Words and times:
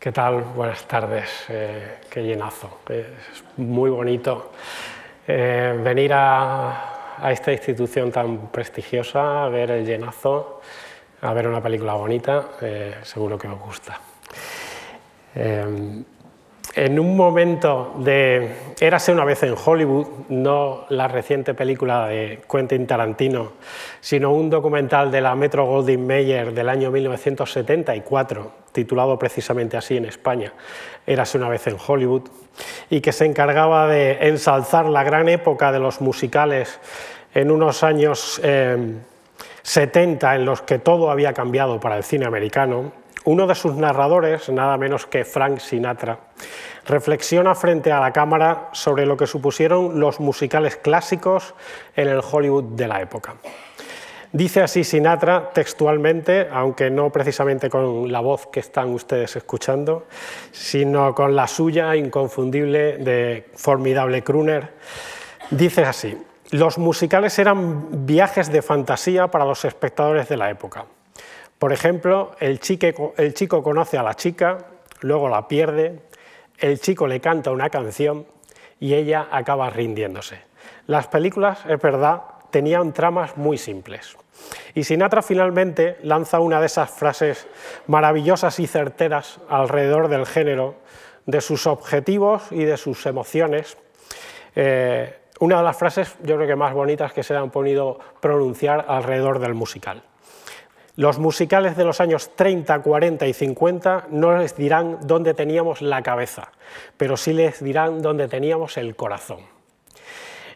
¿Qué 0.00 0.12
tal? 0.12 0.44
Buenas 0.56 0.88
tardes. 0.88 1.28
Eh, 1.50 1.98
qué 2.08 2.22
llenazo. 2.22 2.78
Es 2.88 3.44
muy 3.58 3.90
bonito 3.90 4.50
eh, 5.28 5.78
venir 5.84 6.12
a, 6.14 7.20
esta 7.30 7.52
institución 7.52 8.10
tan 8.10 8.46
prestigiosa, 8.46 9.44
a 9.44 9.50
ver 9.50 9.70
el 9.72 9.84
llenazo, 9.84 10.62
a 11.20 11.34
ver 11.34 11.48
una 11.48 11.62
película 11.62 11.92
bonita. 11.92 12.48
Eh, 12.62 12.94
seguro 13.02 13.36
que 13.36 13.46
os 13.46 13.60
gusta 13.60 14.00
en 16.74 17.00
un 17.00 17.16
momento 17.16 17.94
de 17.98 18.54
Érase 18.80 19.12
una 19.12 19.24
vez 19.24 19.42
en 19.42 19.54
Hollywood, 19.62 20.06
no 20.28 20.86
la 20.88 21.08
reciente 21.08 21.52
película 21.52 22.06
de 22.06 22.40
Quentin 22.50 22.86
Tarantino, 22.86 23.52
sino 24.00 24.32
un 24.32 24.48
documental 24.48 25.10
de 25.10 25.20
la 25.20 25.34
Metro 25.34 25.66
Goldwyn 25.66 26.06
Mayer 26.06 26.54
del 26.54 26.68
año 26.68 26.90
1974, 26.90 28.52
titulado 28.72 29.18
precisamente 29.18 29.76
así 29.76 29.96
en 29.96 30.04
España, 30.04 30.52
Érase 31.06 31.38
una 31.38 31.48
vez 31.48 31.66
en 31.66 31.76
Hollywood, 31.84 32.28
y 32.88 33.00
que 33.00 33.12
se 33.12 33.26
encargaba 33.26 33.88
de 33.88 34.28
ensalzar 34.28 34.86
la 34.86 35.02
gran 35.02 35.28
época 35.28 35.72
de 35.72 35.80
los 35.80 36.00
musicales 36.00 36.78
en 37.34 37.50
unos 37.50 37.82
años 37.82 38.40
70 39.62 40.32
eh, 40.32 40.36
en 40.36 40.44
los 40.44 40.62
que 40.62 40.78
todo 40.78 41.10
había 41.10 41.32
cambiado 41.32 41.80
para 41.80 41.96
el 41.96 42.04
cine 42.04 42.26
americano, 42.26 42.92
uno 43.24 43.46
de 43.46 43.54
sus 43.54 43.74
narradores, 43.74 44.48
nada 44.48 44.76
menos 44.76 45.06
que 45.06 45.24
Frank 45.24 45.58
Sinatra, 45.58 46.18
reflexiona 46.86 47.54
frente 47.54 47.92
a 47.92 48.00
la 48.00 48.12
cámara 48.12 48.68
sobre 48.72 49.06
lo 49.06 49.16
que 49.16 49.26
supusieron 49.26 50.00
los 50.00 50.20
musicales 50.20 50.76
clásicos 50.76 51.54
en 51.94 52.08
el 52.08 52.20
Hollywood 52.20 52.64
de 52.76 52.88
la 52.88 53.00
época. 53.00 53.34
Dice 54.32 54.62
así 54.62 54.84
Sinatra 54.84 55.50
textualmente, 55.52 56.48
aunque 56.52 56.88
no 56.88 57.10
precisamente 57.10 57.68
con 57.68 58.12
la 58.12 58.20
voz 58.20 58.46
que 58.46 58.60
están 58.60 58.90
ustedes 58.90 59.34
escuchando, 59.34 60.06
sino 60.52 61.14
con 61.16 61.34
la 61.34 61.48
suya 61.48 61.96
inconfundible 61.96 62.98
de 62.98 63.50
formidable 63.56 64.22
crooner. 64.22 64.74
Dice 65.50 65.84
así, 65.84 66.16
los 66.52 66.78
musicales 66.78 67.36
eran 67.40 68.06
viajes 68.06 68.52
de 68.52 68.62
fantasía 68.62 69.28
para 69.28 69.44
los 69.44 69.64
espectadores 69.64 70.28
de 70.28 70.36
la 70.36 70.48
época. 70.48 70.84
Por 71.60 71.74
ejemplo, 71.74 72.30
el, 72.40 72.58
chico 72.58 73.62
conoce 73.62 73.98
a 73.98 74.02
la 74.02 74.14
chica, 74.14 74.56
luego 75.02 75.28
la 75.28 75.46
pierde, 75.46 76.00
el 76.56 76.80
chico 76.80 77.06
le 77.06 77.20
canta 77.20 77.50
una 77.50 77.68
canción 77.68 78.24
y 78.80 78.94
ella 78.94 79.28
acaba 79.30 79.68
rindiéndose. 79.68 80.38
Las 80.86 81.08
películas, 81.08 81.66
es 81.68 81.78
verdad, 81.78 82.22
tenían 82.50 82.94
tramas 82.94 83.36
muy 83.36 83.58
simples. 83.58 84.16
Y 84.74 84.84
Sinatra 84.84 85.20
finalmente 85.20 85.98
lanza 86.02 86.40
una 86.40 86.60
de 86.60 86.66
esas 86.66 86.88
frases 86.88 87.46
maravillosas 87.88 88.58
y 88.58 88.66
certeras 88.66 89.38
alrededor 89.50 90.08
del 90.08 90.24
género, 90.24 90.76
de 91.26 91.42
sus 91.42 91.66
objetivos 91.66 92.50
y 92.52 92.64
de 92.64 92.78
sus 92.78 93.04
emociones. 93.04 93.76
Eh, 94.56 95.14
una 95.40 95.58
de 95.58 95.64
las 95.64 95.76
frases, 95.76 96.16
yo 96.22 96.36
creo 96.36 96.48
que 96.48 96.56
más 96.56 96.72
bonitas 96.72 97.12
que 97.12 97.22
se 97.22 97.36
han 97.36 97.50
podido 97.50 97.98
pronunciar 98.22 98.86
alrededor 98.88 99.40
del 99.40 99.52
musical. 99.52 100.04
Los 100.96 101.18
musicales 101.18 101.76
de 101.76 101.84
los 101.84 102.00
años 102.00 102.34
30, 102.34 102.80
40 102.80 103.26
y 103.26 103.32
50 103.32 104.06
no 104.10 104.36
les 104.36 104.56
dirán 104.56 104.98
dónde 105.02 105.34
teníamos 105.34 105.82
la 105.82 106.02
cabeza, 106.02 106.50
pero 106.96 107.16
sí 107.16 107.32
les 107.32 107.62
dirán 107.62 108.02
dónde 108.02 108.28
teníamos 108.28 108.76
el 108.76 108.96
corazón. 108.96 109.38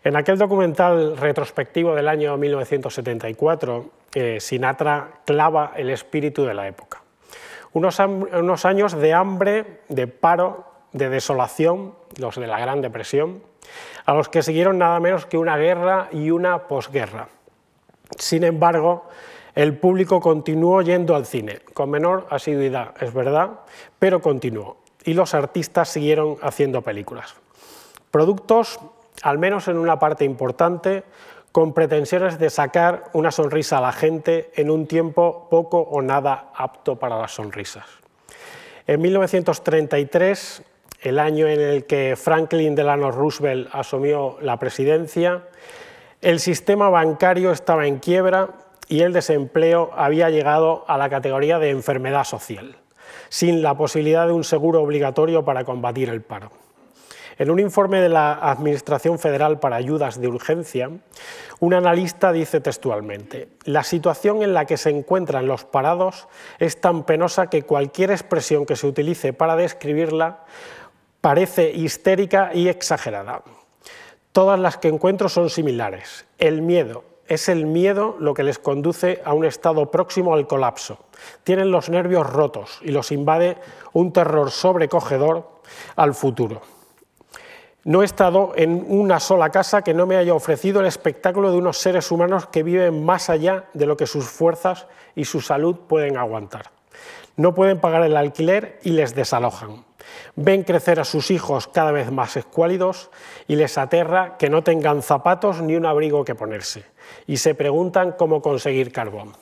En 0.03 0.17
aquel 0.17 0.37
documental 0.37 1.17
retrospectivo 1.17 1.95
del 1.95 2.09
año 2.09 2.37
1974, 2.37 3.91
eh, 4.15 4.39
Sinatra 4.39 5.09
clava 5.25 5.73
el 5.77 5.89
espíritu 5.89 6.45
de 6.45 6.53
la 6.53 6.69
época. 6.69 7.01
Unos, 7.73 7.98
unos 7.98 8.65
años 8.67 8.93
de 8.93 9.15
hambre, 9.15 9.81
de 9.89 10.07
paro, 10.07 10.67
de 10.93 11.09
desolación, 11.09 11.95
los 12.19 12.37
de 12.37 12.47
la 12.47 12.61
Gran 12.61 12.83
Depresión, 12.83 13.43
a 14.05 14.13
los 14.13 14.29
que 14.29 14.43
siguieron 14.43 14.79
nada 14.79 15.01
menos 15.01 15.27
que 15.27 15.39
una 15.39 15.57
guerra 15.57 16.09
y 16.13 16.31
una 16.31 16.69
posguerra. 16.69 17.29
Sin 18.19 18.45
embargo, 18.45 19.08
el 19.55 19.77
público 19.77 20.20
continuó 20.20 20.83
yendo 20.83 21.15
al 21.15 21.27
cine, 21.27 21.61
con 21.75 21.91
menor 21.91 22.27
asiduidad, 22.31 22.95
es 23.01 23.15
verdad, 23.15 23.61
pero 23.98 24.20
continuó. 24.20 24.79
Y 25.05 25.15
los 25.15 25.35
artistas 25.35 25.89
siguieron 25.89 26.37
haciendo 26.42 26.83
películas. 26.83 27.35
Productos, 28.11 28.81
al 29.23 29.39
menos 29.39 29.69
en 29.69 29.77
una 29.77 29.98
parte 29.98 30.25
importante, 30.25 31.05
con 31.53 31.73
pretensiones 31.73 32.41
de 32.41 32.51
sacar 32.51 33.05
una 33.13 33.31
sonrisa 33.31 33.79
a 33.79 33.83
la 33.83 33.93
gente 33.93 34.51
en 34.57 34.70
un 34.70 34.89
tiempo 34.89 35.47
poco 35.48 35.79
o 35.79 36.03
nada 36.03 36.51
apto 36.57 36.97
para 36.97 37.17
las 37.17 37.33
sonrisas. 37.33 37.87
En 38.89 39.01
1933, 39.01 40.63
el 41.03 41.19
año 41.20 41.47
en 41.47 41.61
el 41.61 41.85
que 41.87 42.17
Franklin 42.17 42.75
Delano 42.75 43.13
Roosevelt 43.13 43.69
asumió 43.73 44.37
la 44.41 44.59
presidencia, 44.59 45.45
el 46.20 46.41
sistema 46.41 46.89
bancario 46.89 47.53
estaba 47.53 47.87
en 47.87 47.98
quiebra 47.98 48.48
y 48.89 49.00
el 49.00 49.12
desempleo 49.12 49.90
había 49.96 50.30
llegado 50.30 50.84
a 50.89 50.98
la 50.98 51.08
categoría 51.08 51.58
de 51.58 51.70
enfermedad 51.70 52.24
social, 52.24 52.77
sin 53.28 53.62
la 53.62 53.77
posibilidad 53.77 54.27
de 54.27 54.33
un 54.33 54.45
seguro 54.45 54.83
obligatorio 54.83 55.45
para 55.45 55.64
combatir 55.64 56.08
el 56.08 56.22
paro. 56.22 56.50
En 57.36 57.50
un 57.50 57.58
informe 57.58 58.00
de 58.00 58.08
la 58.08 58.34
Administración 58.34 59.18
Federal 59.18 59.58
para 59.58 59.77
Ayudas 59.77 60.20
de 60.20 60.28
Urgencia, 60.28 60.90
un 61.58 61.74
analista 61.74 62.30
dice 62.30 62.61
textualmente, 62.61 63.48
la 63.64 63.83
situación 63.83 64.42
en 64.42 64.55
la 64.55 64.67
que 64.67 64.77
se 64.77 64.90
encuentran 64.90 65.48
los 65.48 65.64
parados 65.64 66.28
es 66.61 66.80
tan 66.80 67.05
penosa 67.05 67.48
que 67.48 67.62
cualquier 67.62 68.12
expresión 68.12 68.66
que 68.66 68.77
se 68.77 68.86
utilice 68.86 69.33
para 69.33 69.56
describirla 69.56 70.45
parece 71.20 71.72
histérica 71.72 72.51
y 72.55 72.68
exagerada. 72.68 73.42
Todas 74.30 74.61
las 74.61 74.77
que 74.77 74.89
encuentro 74.89 75.28
son 75.28 75.51
similares. 75.51 76.27
El 76.39 76.62
miedo, 76.62 77.05
es 77.29 77.48
el 77.48 77.67
miedo 77.67 78.17
lo 78.18 78.35
que 78.35 78.42
les 78.42 78.58
conduce 78.58 79.23
a 79.24 79.33
un 79.33 79.45
estado 79.45 79.90
próximo 79.90 80.35
al 80.35 80.46
colapso. 80.46 80.98
Tienen 81.42 81.70
los 81.70 81.89
nervios 81.89 82.29
rotos 82.30 82.80
y 82.83 82.90
los 82.90 83.12
invade 83.12 83.57
un 83.92 84.12
terror 84.12 84.51
sobrecogedor 84.51 85.48
al 85.96 86.14
futuro. 86.14 86.63
No 87.84 88.01
he 88.01 88.07
estado 88.07 88.52
en 88.57 88.84
una 88.89 89.20
sola 89.20 89.51
casa 89.51 89.83
que 89.83 89.92
no 89.92 90.07
me 90.07 90.17
haya 90.17 90.34
ofrecido 90.34 90.80
el 90.80 90.86
espectáculo 90.86 91.51
de 91.51 91.58
unos 91.58 91.77
seres 91.79 92.11
humanos 92.11 92.46
que 92.46 92.63
viven 92.63 93.05
más 93.05 93.29
allá 93.29 93.67
de 93.74 93.84
lo 93.84 93.96
que 93.96 94.07
sus 94.07 94.24
fuerzas 94.24 94.86
y 95.14 95.27
su 95.27 95.42
salud 95.42 95.77
pueden 95.86 96.17
aguantar. 96.17 96.70
No 97.36 97.55
pueden 97.55 97.80
pagar 97.80 98.02
el 98.02 98.17
alquiler 98.17 98.79
y 98.84 98.90
les 98.90 99.14
desalojan. 99.14 99.84
Ven 100.36 100.63
crecer 100.63 101.01
a 101.01 101.05
sus 101.05 101.30
hijos 101.30 101.69
cada 101.69 101.92
vez 101.92 102.11
más 102.11 102.36
escuálidos 102.36 103.11
y 103.47 103.57
les 103.57 103.79
aterra 103.79 104.36
que 104.39 104.51
no 104.51 104.63
tengan 104.63 105.02
zapatos 105.02 105.61
ni 105.63 105.77
un 105.77 105.86
abrigo 105.86 106.25
que 106.25 106.35
ponerse, 106.35 106.85
y 107.27 107.36
se 107.36 107.55
preguntan 107.55 108.13
cómo 108.13 108.42
conseguir 108.42 108.92
carbón. 108.92 109.33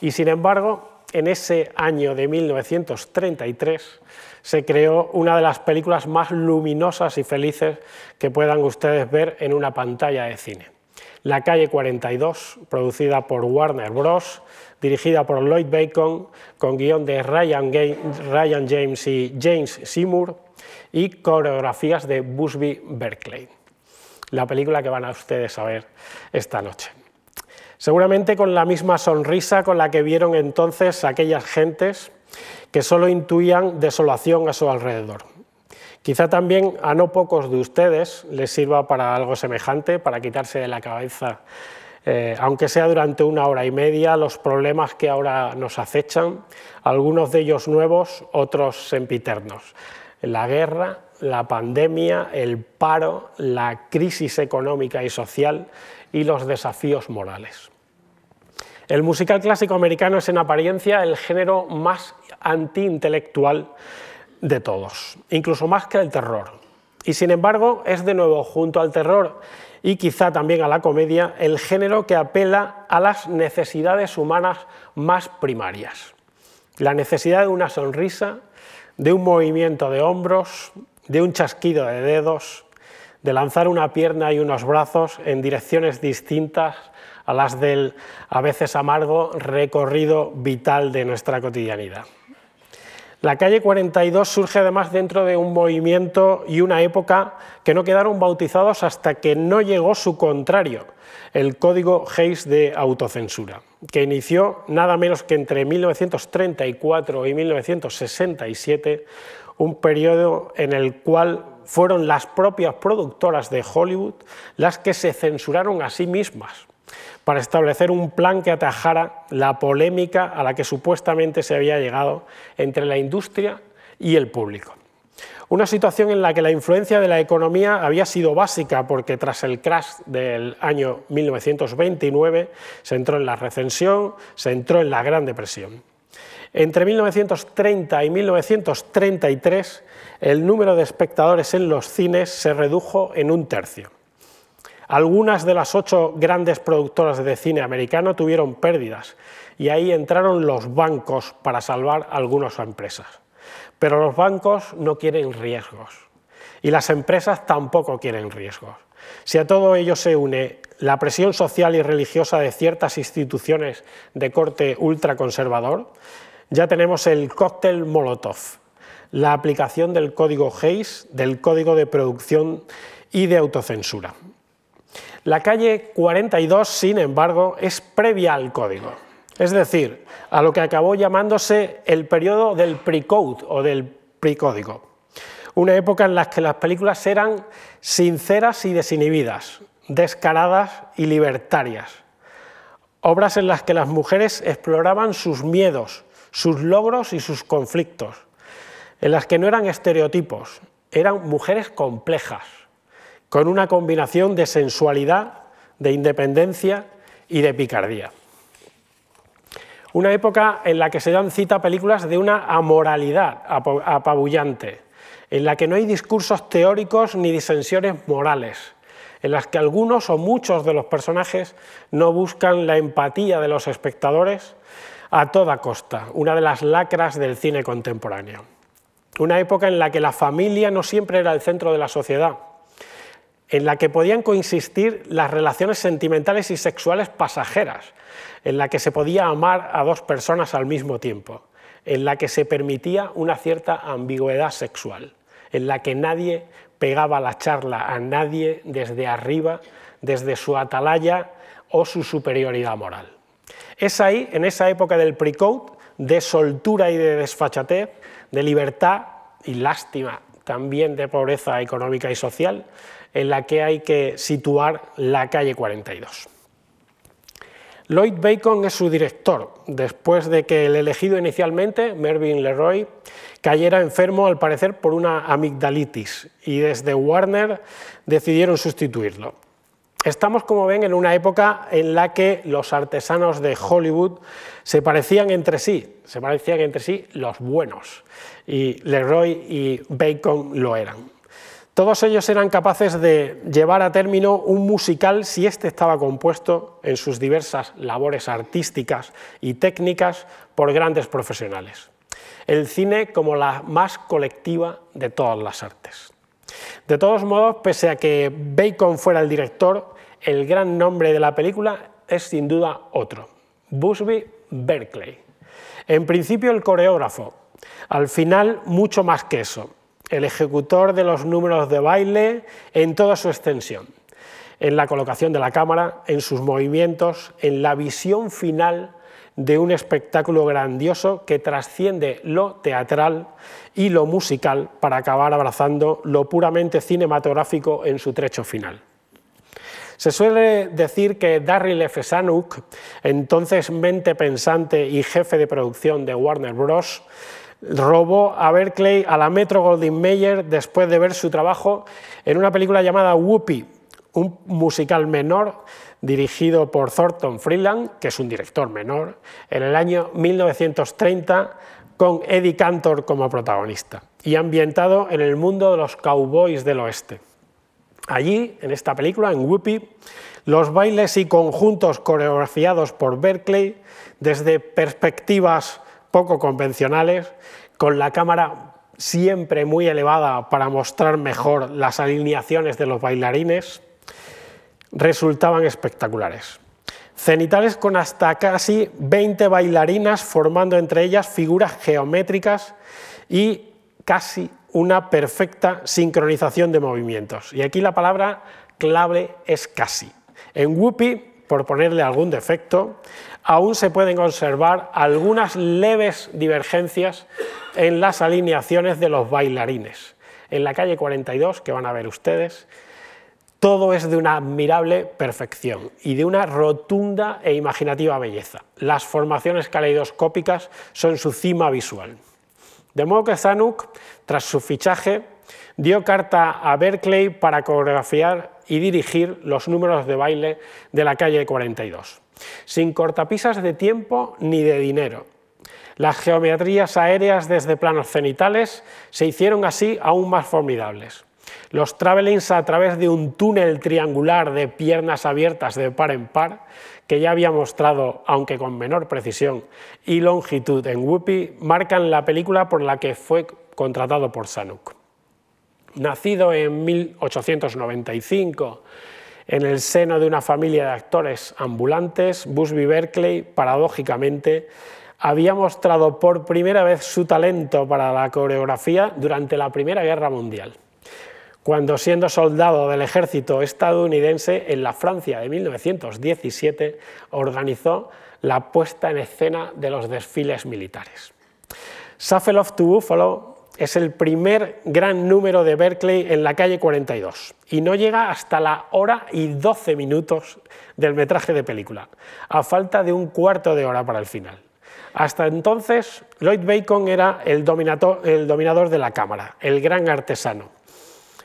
Y 0.00 0.12
sin 0.12 0.28
embargo, 0.28 0.88
en 1.12 1.26
ese 1.26 1.72
año 1.74 2.14
de 2.14 2.28
1933 2.28 4.00
se 4.42 4.64
creó 4.64 5.10
una 5.12 5.36
de 5.36 5.42
las 5.42 5.58
películas 5.58 6.06
más 6.06 6.30
luminosas 6.30 7.18
y 7.18 7.24
felices 7.24 7.78
que 8.18 8.30
puedan 8.30 8.58
ustedes 8.58 9.10
ver 9.10 9.36
en 9.40 9.52
una 9.52 9.74
pantalla 9.74 10.24
de 10.24 10.36
cine. 10.36 10.79
La 11.22 11.42
calle 11.42 11.68
42, 11.68 12.60
producida 12.68 13.26
por 13.26 13.44
Warner 13.44 13.90
Bros., 13.90 14.42
dirigida 14.80 15.24
por 15.24 15.42
Lloyd 15.42 15.66
Bacon, 15.66 16.28
con 16.56 16.78
guion 16.78 17.04
de 17.04 17.22
Ryan, 17.22 17.70
James 18.68 19.06
y 19.06 19.36
James 19.38 19.80
Seymour, 19.84 20.36
y 20.92 21.10
coreografías 21.10 22.08
de 22.08 22.22
Busby 22.22 22.80
Berkeley. 22.84 23.48
La 24.30 24.46
película 24.46 24.82
que 24.82 24.88
van 24.88 25.04
a 25.04 25.10
ustedes 25.10 25.58
a 25.58 25.64
ver 25.64 25.86
esta 26.32 26.62
noche. 26.62 26.90
Seguramente 27.76 28.36
con 28.36 28.54
la 28.54 28.64
misma 28.64 28.96
sonrisa 28.98 29.62
con 29.62 29.78
la 29.78 29.90
que 29.90 30.02
vieron 30.02 30.34
entonces 30.34 31.04
aquellas 31.04 31.44
gentes 31.44 32.12
que 32.70 32.82
solo 32.82 33.08
intuían 33.08 33.80
desolación 33.80 34.48
a 34.48 34.52
su 34.52 34.70
alrededor. 34.70 35.24
Quizá 36.02 36.28
también 36.28 36.76
a 36.82 36.94
no 36.94 37.12
pocos 37.12 37.50
de 37.50 37.58
ustedes 37.58 38.24
les 38.30 38.50
sirva 38.50 38.88
para 38.88 39.14
algo 39.14 39.36
semejante, 39.36 39.98
para 39.98 40.20
quitarse 40.20 40.58
de 40.58 40.68
la 40.68 40.80
cabeza 40.80 41.40
eh, 42.06 42.34
aunque 42.40 42.68
sea 42.68 42.88
durante 42.88 43.22
una 43.22 43.46
hora 43.46 43.64
y 43.64 43.70
media, 43.70 44.16
los 44.16 44.38
problemas 44.38 44.94
que 44.94 45.10
ahora 45.10 45.54
nos 45.54 45.78
acechan, 45.78 46.44
algunos 46.82 47.30
de 47.30 47.40
ellos 47.40 47.68
nuevos, 47.68 48.24
otros 48.32 48.88
sempiternos. 48.88 49.74
La 50.22 50.46
guerra, 50.46 51.00
la 51.20 51.46
pandemia, 51.46 52.30
el 52.32 52.58
paro, 52.58 53.30
la 53.36 53.88
crisis 53.90 54.38
económica 54.38 55.02
y 55.02 55.10
social 55.10 55.66
y 56.12 56.24
los 56.24 56.46
desafíos 56.46 57.10
morales. 57.10 57.70
El 58.88 59.02
musical 59.02 59.40
clásico 59.40 59.74
americano 59.74 60.18
es 60.18 60.28
en 60.28 60.38
apariencia 60.38 61.02
el 61.02 61.16
género 61.16 61.66
más 61.66 62.14
antiintelectual 62.40 63.68
de 64.40 64.60
todos, 64.60 65.18
incluso 65.30 65.66
más 65.66 65.86
que 65.86 65.98
el 65.98 66.10
terror. 66.10 66.52
Y 67.04 67.14
sin 67.14 67.30
embargo 67.30 67.82
es 67.86 68.04
de 68.04 68.14
nuevo 68.14 68.44
junto 68.44 68.80
al 68.80 68.92
terror 68.92 69.40
y 69.82 69.96
quizá 69.96 70.32
también 70.32 70.62
a 70.62 70.68
la 70.68 70.80
comedia, 70.80 71.34
el 71.38 71.58
género 71.58 72.06
que 72.06 72.14
apela 72.16 72.86
a 72.88 73.00
las 73.00 73.28
necesidades 73.28 74.18
humanas 74.18 74.66
más 74.94 75.28
primarias. 75.28 76.14
La 76.78 76.94
necesidad 76.94 77.42
de 77.42 77.48
una 77.48 77.70
sonrisa, 77.70 78.38
de 78.96 79.12
un 79.12 79.24
movimiento 79.24 79.90
de 79.90 80.02
hombros, 80.02 80.72
de 81.08 81.22
un 81.22 81.32
chasquido 81.32 81.86
de 81.86 82.02
dedos, 82.02 82.64
de 83.22 83.32
lanzar 83.32 83.68
una 83.68 83.92
pierna 83.92 84.32
y 84.32 84.38
unos 84.38 84.64
brazos 84.64 85.18
en 85.24 85.42
direcciones 85.42 86.00
distintas 86.00 86.76
a 87.24 87.34
las 87.34 87.60
del 87.60 87.94
a 88.28 88.40
veces 88.40 88.76
amargo 88.76 89.30
recorrido 89.32 90.30
vital 90.34 90.92
de 90.92 91.04
nuestra 91.04 91.40
cotidianidad. 91.40 92.04
La 93.22 93.36
calle 93.36 93.60
42 93.60 94.26
surge 94.26 94.60
además 94.60 94.92
dentro 94.92 95.26
de 95.26 95.36
un 95.36 95.52
movimiento 95.52 96.42
y 96.48 96.62
una 96.62 96.80
época 96.80 97.34
que 97.62 97.74
no 97.74 97.84
quedaron 97.84 98.18
bautizados 98.18 98.82
hasta 98.82 99.16
que 99.16 99.36
no 99.36 99.60
llegó 99.60 99.94
su 99.94 100.16
contrario, 100.16 100.86
el 101.34 101.58
Código 101.58 102.06
Hayes 102.16 102.48
de 102.48 102.72
autocensura, 102.74 103.60
que 103.92 104.04
inició 104.04 104.64
nada 104.68 104.96
menos 104.96 105.22
que 105.22 105.34
entre 105.34 105.66
1934 105.66 107.26
y 107.26 107.34
1967, 107.34 109.04
un 109.58 109.74
periodo 109.74 110.54
en 110.56 110.72
el 110.72 111.02
cual 111.02 111.44
fueron 111.66 112.08
las 112.08 112.24
propias 112.24 112.76
productoras 112.76 113.50
de 113.50 113.62
Hollywood 113.62 114.14
las 114.56 114.78
que 114.78 114.94
se 114.94 115.12
censuraron 115.12 115.82
a 115.82 115.90
sí 115.90 116.06
mismas 116.06 116.69
para 117.24 117.40
establecer 117.40 117.90
un 117.90 118.10
plan 118.10 118.42
que 118.42 118.50
atajara 118.50 119.24
la 119.30 119.58
polémica 119.58 120.26
a 120.26 120.42
la 120.42 120.54
que 120.54 120.64
supuestamente 120.64 121.42
se 121.42 121.54
había 121.54 121.78
llegado 121.78 122.24
entre 122.56 122.86
la 122.86 122.98
industria 122.98 123.60
y 123.98 124.16
el 124.16 124.30
público. 124.30 124.74
Una 125.50 125.66
situación 125.66 126.10
en 126.10 126.22
la 126.22 126.32
que 126.32 126.42
la 126.42 126.52
influencia 126.52 127.00
de 127.00 127.08
la 127.08 127.18
economía 127.18 127.84
había 127.84 128.06
sido 128.06 128.36
básica 128.36 128.86
porque 128.86 129.16
tras 129.16 129.42
el 129.42 129.60
crash 129.60 129.96
del 130.06 130.56
año 130.60 131.00
1929 131.08 132.50
se 132.82 132.94
entró 132.94 133.16
en 133.16 133.26
la 133.26 133.34
recesión, 133.34 134.14
se 134.36 134.52
entró 134.52 134.80
en 134.80 134.90
la 134.90 135.02
Gran 135.02 135.26
Depresión. 135.26 135.82
Entre 136.52 136.84
1930 136.84 138.04
y 138.04 138.10
1933 138.10 139.84
el 140.20 140.46
número 140.46 140.76
de 140.76 140.82
espectadores 140.82 141.54
en 141.54 141.68
los 141.68 141.88
cines 141.88 142.30
se 142.30 142.54
redujo 142.54 143.12
en 143.14 143.30
un 143.30 143.46
tercio. 143.46 143.90
Algunas 144.90 145.44
de 145.44 145.54
las 145.54 145.76
ocho 145.76 146.14
grandes 146.16 146.58
productoras 146.58 147.22
de 147.22 147.36
cine 147.36 147.60
americano 147.60 148.16
tuvieron 148.16 148.56
pérdidas 148.56 149.16
y 149.56 149.68
ahí 149.68 149.92
entraron 149.92 150.46
los 150.46 150.74
bancos 150.74 151.32
para 151.42 151.60
salvar 151.60 152.08
algunas 152.10 152.58
empresas. 152.58 153.06
Pero 153.78 154.00
los 154.00 154.16
bancos 154.16 154.74
no 154.74 154.98
quieren 154.98 155.32
riesgos 155.32 155.94
y 156.60 156.72
las 156.72 156.90
empresas 156.90 157.46
tampoco 157.46 158.00
quieren 158.00 158.32
riesgos. 158.32 158.74
Si 159.22 159.38
a 159.38 159.46
todo 159.46 159.76
ello 159.76 159.94
se 159.94 160.16
une 160.16 160.58
la 160.80 160.98
presión 160.98 161.34
social 161.34 161.76
y 161.76 161.82
religiosa 161.82 162.40
de 162.40 162.50
ciertas 162.50 162.98
instituciones 162.98 163.84
de 164.14 164.32
corte 164.32 164.74
ultraconservador, 164.76 165.92
ya 166.50 166.66
tenemos 166.66 167.06
el 167.06 167.32
cóctel 167.32 167.84
Molotov, 167.84 168.38
la 169.12 169.34
aplicación 169.34 169.94
del 169.94 170.14
código 170.14 170.52
Hayes, 170.60 171.06
del 171.12 171.40
código 171.40 171.76
de 171.76 171.86
producción 171.86 172.64
y 173.12 173.28
de 173.28 173.36
autocensura. 173.36 174.14
La 175.30 175.44
calle 175.44 175.92
42, 175.94 176.68
sin 176.68 176.98
embargo, 176.98 177.54
es 177.60 177.80
previa 177.80 178.34
al 178.34 178.52
código, 178.52 178.92
es 179.38 179.52
decir, 179.52 180.04
a 180.28 180.42
lo 180.42 180.52
que 180.52 180.60
acabó 180.60 180.96
llamándose 180.96 181.82
el 181.84 182.08
periodo 182.08 182.56
del 182.56 182.74
pre-code 182.74 183.44
o 183.46 183.62
del 183.62 183.84
precódigo, 183.84 184.82
una 185.54 185.76
época 185.76 186.04
en 186.06 186.16
la 186.16 186.28
que 186.28 186.40
las 186.40 186.56
películas 186.56 187.06
eran 187.06 187.46
sinceras 187.78 188.64
y 188.64 188.72
desinhibidas, 188.72 189.60
descaradas 189.86 190.82
y 190.96 191.06
libertarias, 191.06 191.92
obras 193.00 193.36
en 193.36 193.46
las 193.46 193.62
que 193.62 193.72
las 193.72 193.86
mujeres 193.86 194.42
exploraban 194.44 195.14
sus 195.14 195.44
miedos, 195.44 196.04
sus 196.32 196.58
logros 196.58 197.12
y 197.12 197.20
sus 197.20 197.44
conflictos, 197.44 198.16
en 199.00 199.12
las 199.12 199.28
que 199.28 199.38
no 199.38 199.46
eran 199.46 199.66
estereotipos, 199.66 200.60
eran 200.90 201.28
mujeres 201.28 201.70
complejas, 201.70 202.42
con 203.30 203.46
una 203.46 203.68
combinación 203.68 204.34
de 204.34 204.44
sensualidad, 204.44 205.44
de 205.78 205.92
independencia 205.92 206.86
y 207.28 207.40
de 207.40 207.54
picardía. 207.54 208.10
Una 209.92 210.12
época 210.12 210.60
en 210.64 210.78
la 210.78 210.90
que 210.90 211.00
se 211.00 211.12
dan 211.12 211.30
cita 211.30 211.62
películas 211.62 212.08
de 212.08 212.18
una 212.18 212.44
amoralidad 212.46 213.42
apabullante, 213.46 214.82
en 215.30 215.44
la 215.44 215.54
que 215.54 215.68
no 215.68 215.76
hay 215.76 215.86
discursos 215.86 216.48
teóricos 216.48 217.14
ni 217.14 217.30
disensiones 217.30 218.06
morales, 218.08 218.74
en 219.22 219.30
las 219.30 219.46
que 219.46 219.58
algunos 219.58 220.10
o 220.10 220.18
muchos 220.18 220.64
de 220.64 220.74
los 220.74 220.86
personajes 220.86 221.54
no 221.92 222.12
buscan 222.12 222.66
la 222.66 222.78
empatía 222.78 223.40
de 223.40 223.48
los 223.48 223.68
espectadores 223.68 224.56
a 225.10 225.30
toda 225.30 225.58
costa, 225.58 226.06
una 226.14 226.34
de 226.34 226.40
las 226.40 226.62
lacras 226.62 227.16
del 227.16 227.36
cine 227.36 227.62
contemporáneo. 227.62 228.44
Una 229.20 229.38
época 229.38 229.68
en 229.68 229.78
la 229.78 229.90
que 229.90 230.00
la 230.00 230.12
familia 230.12 230.72
no 230.72 230.82
siempre 230.82 231.20
era 231.20 231.32
el 231.32 231.40
centro 231.40 231.72
de 231.72 231.78
la 231.78 231.88
sociedad, 231.88 232.38
en 233.50 233.64
la 233.64 233.76
que 233.76 233.90
podían 233.90 234.22
coexistir 234.22 235.02
las 235.08 235.30
relaciones 235.30 235.78
sentimentales 235.78 236.50
y 236.50 236.56
sexuales 236.56 237.08
pasajeras, 237.08 237.92
en 238.44 238.56
la 238.58 238.68
que 238.68 238.78
se 238.78 238.92
podía 238.92 239.26
amar 239.26 239.70
a 239.72 239.82
dos 239.82 240.02
personas 240.02 240.54
al 240.54 240.66
mismo 240.66 241.00
tiempo, 241.00 241.42
en 241.84 242.04
la 242.04 242.16
que 242.16 242.28
se 242.28 242.44
permitía 242.44 243.10
una 243.14 243.36
cierta 243.36 243.76
ambigüedad 243.76 244.50
sexual, 244.50 245.14
en 245.52 245.66
la 245.66 245.80
que 245.80 245.94
nadie 245.94 246.44
pegaba 246.78 247.20
la 247.20 247.38
charla 247.38 247.92
a 247.92 247.98
nadie 247.98 248.62
desde 248.64 249.06
arriba, 249.06 249.60
desde 250.00 250.36
su 250.36 250.56
atalaya 250.56 251.30
o 251.70 251.84
su 251.84 252.04
superioridad 252.04 252.76
moral. 252.76 253.06
Es 253.76 254.00
ahí, 254.00 254.28
en 254.32 254.44
esa 254.44 254.70
época 254.70 254.96
del 254.96 255.14
pre-code, 255.14 255.72
de 255.98 256.20
soltura 256.20 256.90
y 256.90 256.96
de 256.96 257.16
desfachatez, 257.16 257.90
de 258.30 258.42
libertad 258.42 259.02
y 259.44 259.54
lástima, 259.54 260.20
también 260.44 260.96
de 260.96 261.08
pobreza 261.08 261.60
económica 261.60 262.10
y 262.10 262.14
social, 262.14 262.64
en 263.14 263.28
la 263.28 263.42
que 263.42 263.62
hay 263.62 263.80
que 263.80 264.18
situar 264.18 264.82
la 264.96 265.30
calle 265.30 265.54
42. 265.54 266.28
Lloyd 267.88 268.14
Bacon 268.20 268.64
es 268.64 268.74
su 268.74 268.88
director, 268.88 269.52
después 269.66 270.28
de 270.28 270.46
que 270.46 270.66
el 270.66 270.76
elegido 270.76 271.18
inicialmente, 271.18 271.94
Mervyn 271.94 272.40
Leroy, 272.40 272.86
cayera 273.40 273.80
enfermo 273.80 274.28
al 274.28 274.38
parecer 274.38 274.78
por 274.78 274.94
una 274.94 275.26
amigdalitis 275.26 276.28
y 276.44 276.60
desde 276.60 276.94
Warner 276.94 277.60
decidieron 278.06 278.58
sustituirlo. 278.58 279.34
Estamos, 280.04 280.44
como 280.44 280.66
ven, 280.66 280.84
en 280.84 280.94
una 280.94 281.14
época 281.14 281.66
en 281.72 281.94
la 281.94 282.14
que 282.14 282.40
los 282.44 282.72
artesanos 282.72 283.42
de 283.42 283.58
Hollywood 283.60 284.20
se 284.62 284.82
parecían 284.82 285.30
entre 285.30 285.58
sí, 285.58 285.96
se 286.04 286.20
parecían 286.20 286.60
entre 286.60 286.80
sí 286.80 287.06
los 287.12 287.38
buenos, 287.40 288.04
y 288.46 288.74
Leroy 288.84 289.30
y 289.48 289.82
Bacon 289.88 290.52
lo 290.62 290.76
eran. 290.76 291.19
Todos 291.80 292.02
ellos 292.02 292.28
eran 292.28 292.50
capaces 292.50 293.00
de 293.00 293.40
llevar 293.50 293.80
a 293.80 293.90
término 293.90 294.34
un 294.36 294.66
musical 294.66 295.24
si 295.24 295.46
éste 295.46 295.66
estaba 295.66 295.98
compuesto 295.98 296.78
en 296.82 296.98
sus 296.98 297.18
diversas 297.18 297.72
labores 297.78 298.28
artísticas 298.28 299.14
y 299.40 299.54
técnicas 299.54 300.26
por 300.54 300.74
grandes 300.74 301.06
profesionales. 301.06 301.88
El 302.46 302.66
cine 302.66 303.14
como 303.14 303.34
la 303.34 303.62
más 303.62 303.96
colectiva 303.96 304.80
de 304.92 305.08
todas 305.08 305.38
las 305.38 305.62
artes. 305.62 306.12
De 306.86 306.98
todos 306.98 307.24
modos, 307.24 307.56
pese 307.62 307.88
a 307.88 307.96
que 307.96 308.30
Bacon 308.30 308.98
fuera 308.98 309.20
el 309.20 309.30
director, 309.30 309.94
el 310.20 310.46
gran 310.46 310.76
nombre 310.76 311.14
de 311.14 311.20
la 311.20 311.34
película 311.34 311.92
es 312.06 312.24
sin 312.24 312.46
duda 312.46 312.78
otro, 312.92 313.26
Busby 313.70 314.26
Berkeley. 314.50 315.18
En 315.88 316.04
principio 316.04 316.50
el 316.50 316.62
coreógrafo, 316.62 317.32
al 317.88 318.10
final 318.10 318.60
mucho 318.66 319.02
más 319.02 319.24
que 319.24 319.40
eso, 319.40 319.70
el 320.10 320.24
ejecutor 320.24 320.92
de 320.92 321.04
los 321.04 321.24
números 321.24 321.68
de 321.68 321.80
baile 321.80 322.44
en 322.74 322.94
toda 322.94 323.16
su 323.16 323.28
extensión, 323.28 323.86
en 324.58 324.76
la 324.76 324.86
colocación 324.86 325.32
de 325.32 325.38
la 325.38 325.52
cámara, 325.52 326.02
en 326.06 326.20
sus 326.20 326.40
movimientos, 326.40 327.32
en 327.40 327.62
la 327.62 327.74
visión 327.74 328.30
final 328.30 328.90
de 329.36 329.56
un 329.56 329.70
espectáculo 329.70 330.44
grandioso 330.44 331.24
que 331.24 331.38
trasciende 331.38 332.20
lo 332.24 332.56
teatral 332.56 333.28
y 333.74 333.88
lo 333.88 334.04
musical 334.04 334.68
para 334.80 334.98
acabar 334.98 335.32
abrazando 335.32 336.02
lo 336.04 336.28
puramente 336.28 336.80
cinematográfico 336.80 337.86
en 337.86 337.98
su 337.98 338.12
trecho 338.12 338.44
final. 338.44 338.82
Se 339.96 340.10
suele 340.10 340.68
decir 340.68 341.18
que 341.18 341.40
Darryl 341.40 341.82
F. 341.82 342.02
Zanuck, 342.02 342.60
entonces 343.02 343.70
mente 343.70 344.14
pensante 344.14 344.86
y 344.86 345.02
jefe 345.02 345.36
de 345.36 345.46
producción 345.46 346.06
de 346.06 346.14
Warner 346.14 346.54
Bros., 346.54 347.02
robó 347.62 348.34
a 348.36 348.50
Berkeley 348.52 349.04
a 349.06 349.16
la 349.16 349.30
Metro 349.30 349.62
Goldwyn 349.62 350.00
Mayer 350.00 350.44
después 350.44 350.88
de 350.88 350.98
ver 350.98 351.14
su 351.14 351.30
trabajo 351.30 351.84
en 352.24 352.38
una 352.38 352.50
película 352.50 352.82
llamada 352.82 353.14
Whoopi, 353.14 353.66
un 354.12 354.38
musical 354.46 355.06
menor 355.06 355.64
dirigido 356.00 356.70
por 356.70 356.90
Thornton 356.90 357.38
Freeland, 357.38 357.98
que 358.00 358.08
es 358.08 358.18
un 358.18 358.28
director 358.28 358.68
menor, 358.68 359.18
en 359.50 359.62
el 359.62 359.76
año 359.76 360.10
1930 360.14 361.58
con 361.96 362.22
Eddie 362.26 362.56
Cantor 362.56 363.04
como 363.04 363.28
protagonista 363.28 364.02
y 364.22 364.36
ambientado 364.36 365.08
en 365.10 365.20
el 365.20 365.36
mundo 365.36 365.70
de 365.70 365.76
los 365.76 365.96
cowboys 365.96 366.64
del 366.64 366.80
oeste. 366.80 367.20
Allí, 368.08 368.56
en 368.62 368.70
esta 368.70 368.94
película, 368.94 369.30
en 369.30 369.40
Whoopi, 369.40 369.88
los 370.46 370.72
bailes 370.72 371.16
y 371.16 371.26
conjuntos 371.26 372.00
coreografiados 372.00 372.92
por 372.92 373.20
Berkeley 373.20 373.76
desde 374.18 374.58
perspectivas 374.58 375.80
poco 376.10 376.38
convencionales, 376.38 377.32
con 377.76 377.98
la 377.98 378.10
cámara 378.10 378.74
siempre 378.96 379.64
muy 379.64 379.86
elevada 379.86 380.48
para 380.50 380.68
mostrar 380.68 381.16
mejor 381.16 381.70
las 381.70 382.00
alineaciones 382.00 382.76
de 382.76 382.86
los 382.86 383.00
bailarines, 383.00 383.82
resultaban 384.92 385.64
espectaculares. 385.64 386.60
Cenitales 387.16 387.76
con 387.76 387.96
hasta 387.96 388.34
casi 388.36 388.90
20 388.98 389.48
bailarinas 389.48 390.22
formando 390.22 390.78
entre 390.78 391.02
ellas 391.02 391.28
figuras 391.28 391.76
geométricas 391.80 392.74
y 393.28 393.70
casi 394.04 394.50
una 394.72 395.10
perfecta 395.10 395.82
sincronización 395.84 396.72
de 396.72 396.80
movimientos. 396.80 397.52
Y 397.52 397.62
aquí 397.62 397.80
la 397.80 397.92
palabra 397.92 398.42
clave 398.78 399.34
es 399.46 399.68
casi. 399.68 400.10
En 400.54 400.78
Whoopi, 400.78 401.16
por 401.46 401.66
ponerle 401.66 402.02
algún 402.02 402.30
defecto, 402.30 403.00
aún 403.44 403.74
se 403.74 403.90
pueden 403.90 404.18
observar 404.18 404.90
algunas 404.92 405.56
leves 405.56 406.30
divergencias 406.32 407.26
en 407.74 408.00
las 408.00 408.22
alineaciones 408.22 409.00
de 409.00 409.08
los 409.08 409.30
bailarines. 409.30 410.16
En 410.50 410.64
la 410.64 410.74
calle 410.74 410.96
42, 410.96 411.60
que 411.60 411.72
van 411.72 411.86
a 411.86 411.92
ver 411.92 412.06
ustedes, 412.06 412.66
todo 413.60 413.92
es 413.92 414.08
de 414.10 414.16
una 414.16 414.36
admirable 414.36 415.04
perfección 415.04 415.90
y 416.02 416.14
de 416.14 416.24
una 416.24 416.46
rotunda 416.46 417.40
e 417.44 417.52
imaginativa 417.52 418.18
belleza. 418.18 418.64
Las 418.76 419.04
formaciones 419.04 419.68
caleidoscópicas 419.68 420.70
son 420.92 421.18
su 421.18 421.30
cima 421.30 421.70
visual. 421.70 422.16
De 422.94 423.04
modo 423.04 423.24
que 423.24 423.36
Zanuck, 423.36 423.88
tras 424.24 424.44
su 424.44 424.60
fichaje, 424.60 425.22
dio 425.76 426.02
carta 426.04 426.50
a 426.50 426.76
Berkeley 426.76 427.28
para 427.28 427.62
coreografiar 427.62 428.59
y 428.70 428.78
dirigir 428.78 429.40
los 429.42 429.68
números 429.68 430.06
de 430.06 430.14
baile 430.14 430.58
de 430.92 431.04
la 431.04 431.16
calle 431.16 431.44
42, 431.44 432.22
sin 432.64 432.94
cortapisas 432.94 433.62
de 433.62 433.74
tiempo 433.74 434.36
ni 434.38 434.62
de 434.62 434.78
dinero. 434.78 435.26
Las 435.96 436.18
geometrías 436.20 436.96
aéreas 436.96 437.48
desde 437.48 437.76
planos 437.76 438.08
cenitales 438.08 438.84
se 439.10 439.26
hicieron 439.26 439.64
así 439.64 439.98
aún 440.00 440.30
más 440.30 440.46
formidables. 440.46 441.26
Los 441.70 441.98
travelings 441.98 442.52
a 442.52 442.64
través 442.64 442.96
de 442.96 443.08
un 443.08 443.32
túnel 443.32 443.80
triangular 443.80 444.52
de 444.52 444.68
piernas 444.68 445.26
abiertas 445.26 445.74
de 445.74 445.90
par 445.90 446.12
en 446.12 446.28
par, 446.28 446.64
que 447.08 447.18
ya 447.18 447.32
había 447.32 447.50
mostrado, 447.50 448.22
aunque 448.28 448.56
con 448.56 448.78
menor 448.78 449.08
precisión 449.08 449.64
y 450.06 450.20
longitud 450.20 450.86
en 450.86 451.00
Whoopi, 451.00 451.56
marcan 451.58 452.08
la 452.08 452.24
película 452.24 452.68
por 452.68 452.82
la 452.82 452.98
que 452.98 453.16
fue 453.16 453.48
contratado 453.74 454.30
por 454.30 454.46
Sanuk. 454.46 454.99
Nacido 455.94 456.52
en 456.52 456.84
1895 456.84 458.82
en 459.46 459.66
el 459.66 459.80
seno 459.80 460.20
de 460.20 460.26
una 460.26 460.40
familia 460.40 460.84
de 460.84 460.90
actores 460.92 461.54
ambulantes, 461.58 462.46
Busby 462.46 462.86
Berkeley, 462.86 463.42
paradójicamente, 463.42 464.68
había 465.18 465.54
mostrado 465.54 466.20
por 466.20 466.44
primera 466.44 466.84
vez 466.84 467.02
su 467.02 467.24
talento 467.24 467.86
para 467.88 468.12
la 468.12 468.30
coreografía 468.30 469.12
durante 469.16 469.56
la 469.56 469.70
Primera 469.70 470.04
Guerra 470.04 470.30
Mundial 470.30 470.74
cuando 471.62 471.98
siendo 471.98 472.28
soldado 472.28 472.88
del 472.88 473.02
ejército 473.02 473.62
estadounidense 473.62 474.72
en 474.72 474.82
la 474.82 474.92
Francia 474.92 475.40
de 475.40 475.48
1917 475.48 476.98
organizó 477.30 478.10
la 478.42 478.72
puesta 478.72 479.10
en 479.10 479.18
escena 479.18 479.72
de 479.76 479.90
los 479.90 480.08
desfiles 480.08 480.64
militares. 480.64 481.32
Shuffle 482.18 482.58
of 482.58 482.72
to 482.72 482.84
Buffalo 482.84 483.49
es 483.80 483.96
el 483.96 484.12
primer 484.12 484.80
gran 484.84 485.26
número 485.26 485.64
de 485.64 485.74
Berkeley 485.74 486.26
en 486.30 486.44
la 486.44 486.54
calle 486.54 486.78
42 486.78 487.54
y 487.70 487.80
no 487.80 487.94
llega 487.94 488.30
hasta 488.30 488.60
la 488.60 488.84
hora 488.90 489.26
y 489.32 489.48
12 489.48 489.96
minutos 489.96 490.60
del 490.96 491.14
metraje 491.14 491.52
de 491.52 491.64
película, 491.64 492.08
a 492.48 492.62
falta 492.62 493.02
de 493.02 493.12
un 493.12 493.28
cuarto 493.28 493.74
de 493.74 493.86
hora 493.86 494.04
para 494.04 494.18
el 494.18 494.26
final. 494.26 494.58
Hasta 495.14 495.46
entonces, 495.46 496.22
Lloyd 496.40 496.60
Bacon 496.62 497.08
era 497.08 497.40
el, 497.44 497.64
el 498.24 498.46
dominador 498.46 498.88
de 498.90 498.98
la 498.98 499.10
cámara, 499.12 499.56
el 499.60 499.80
gran 499.80 500.08
artesano 500.08 500.80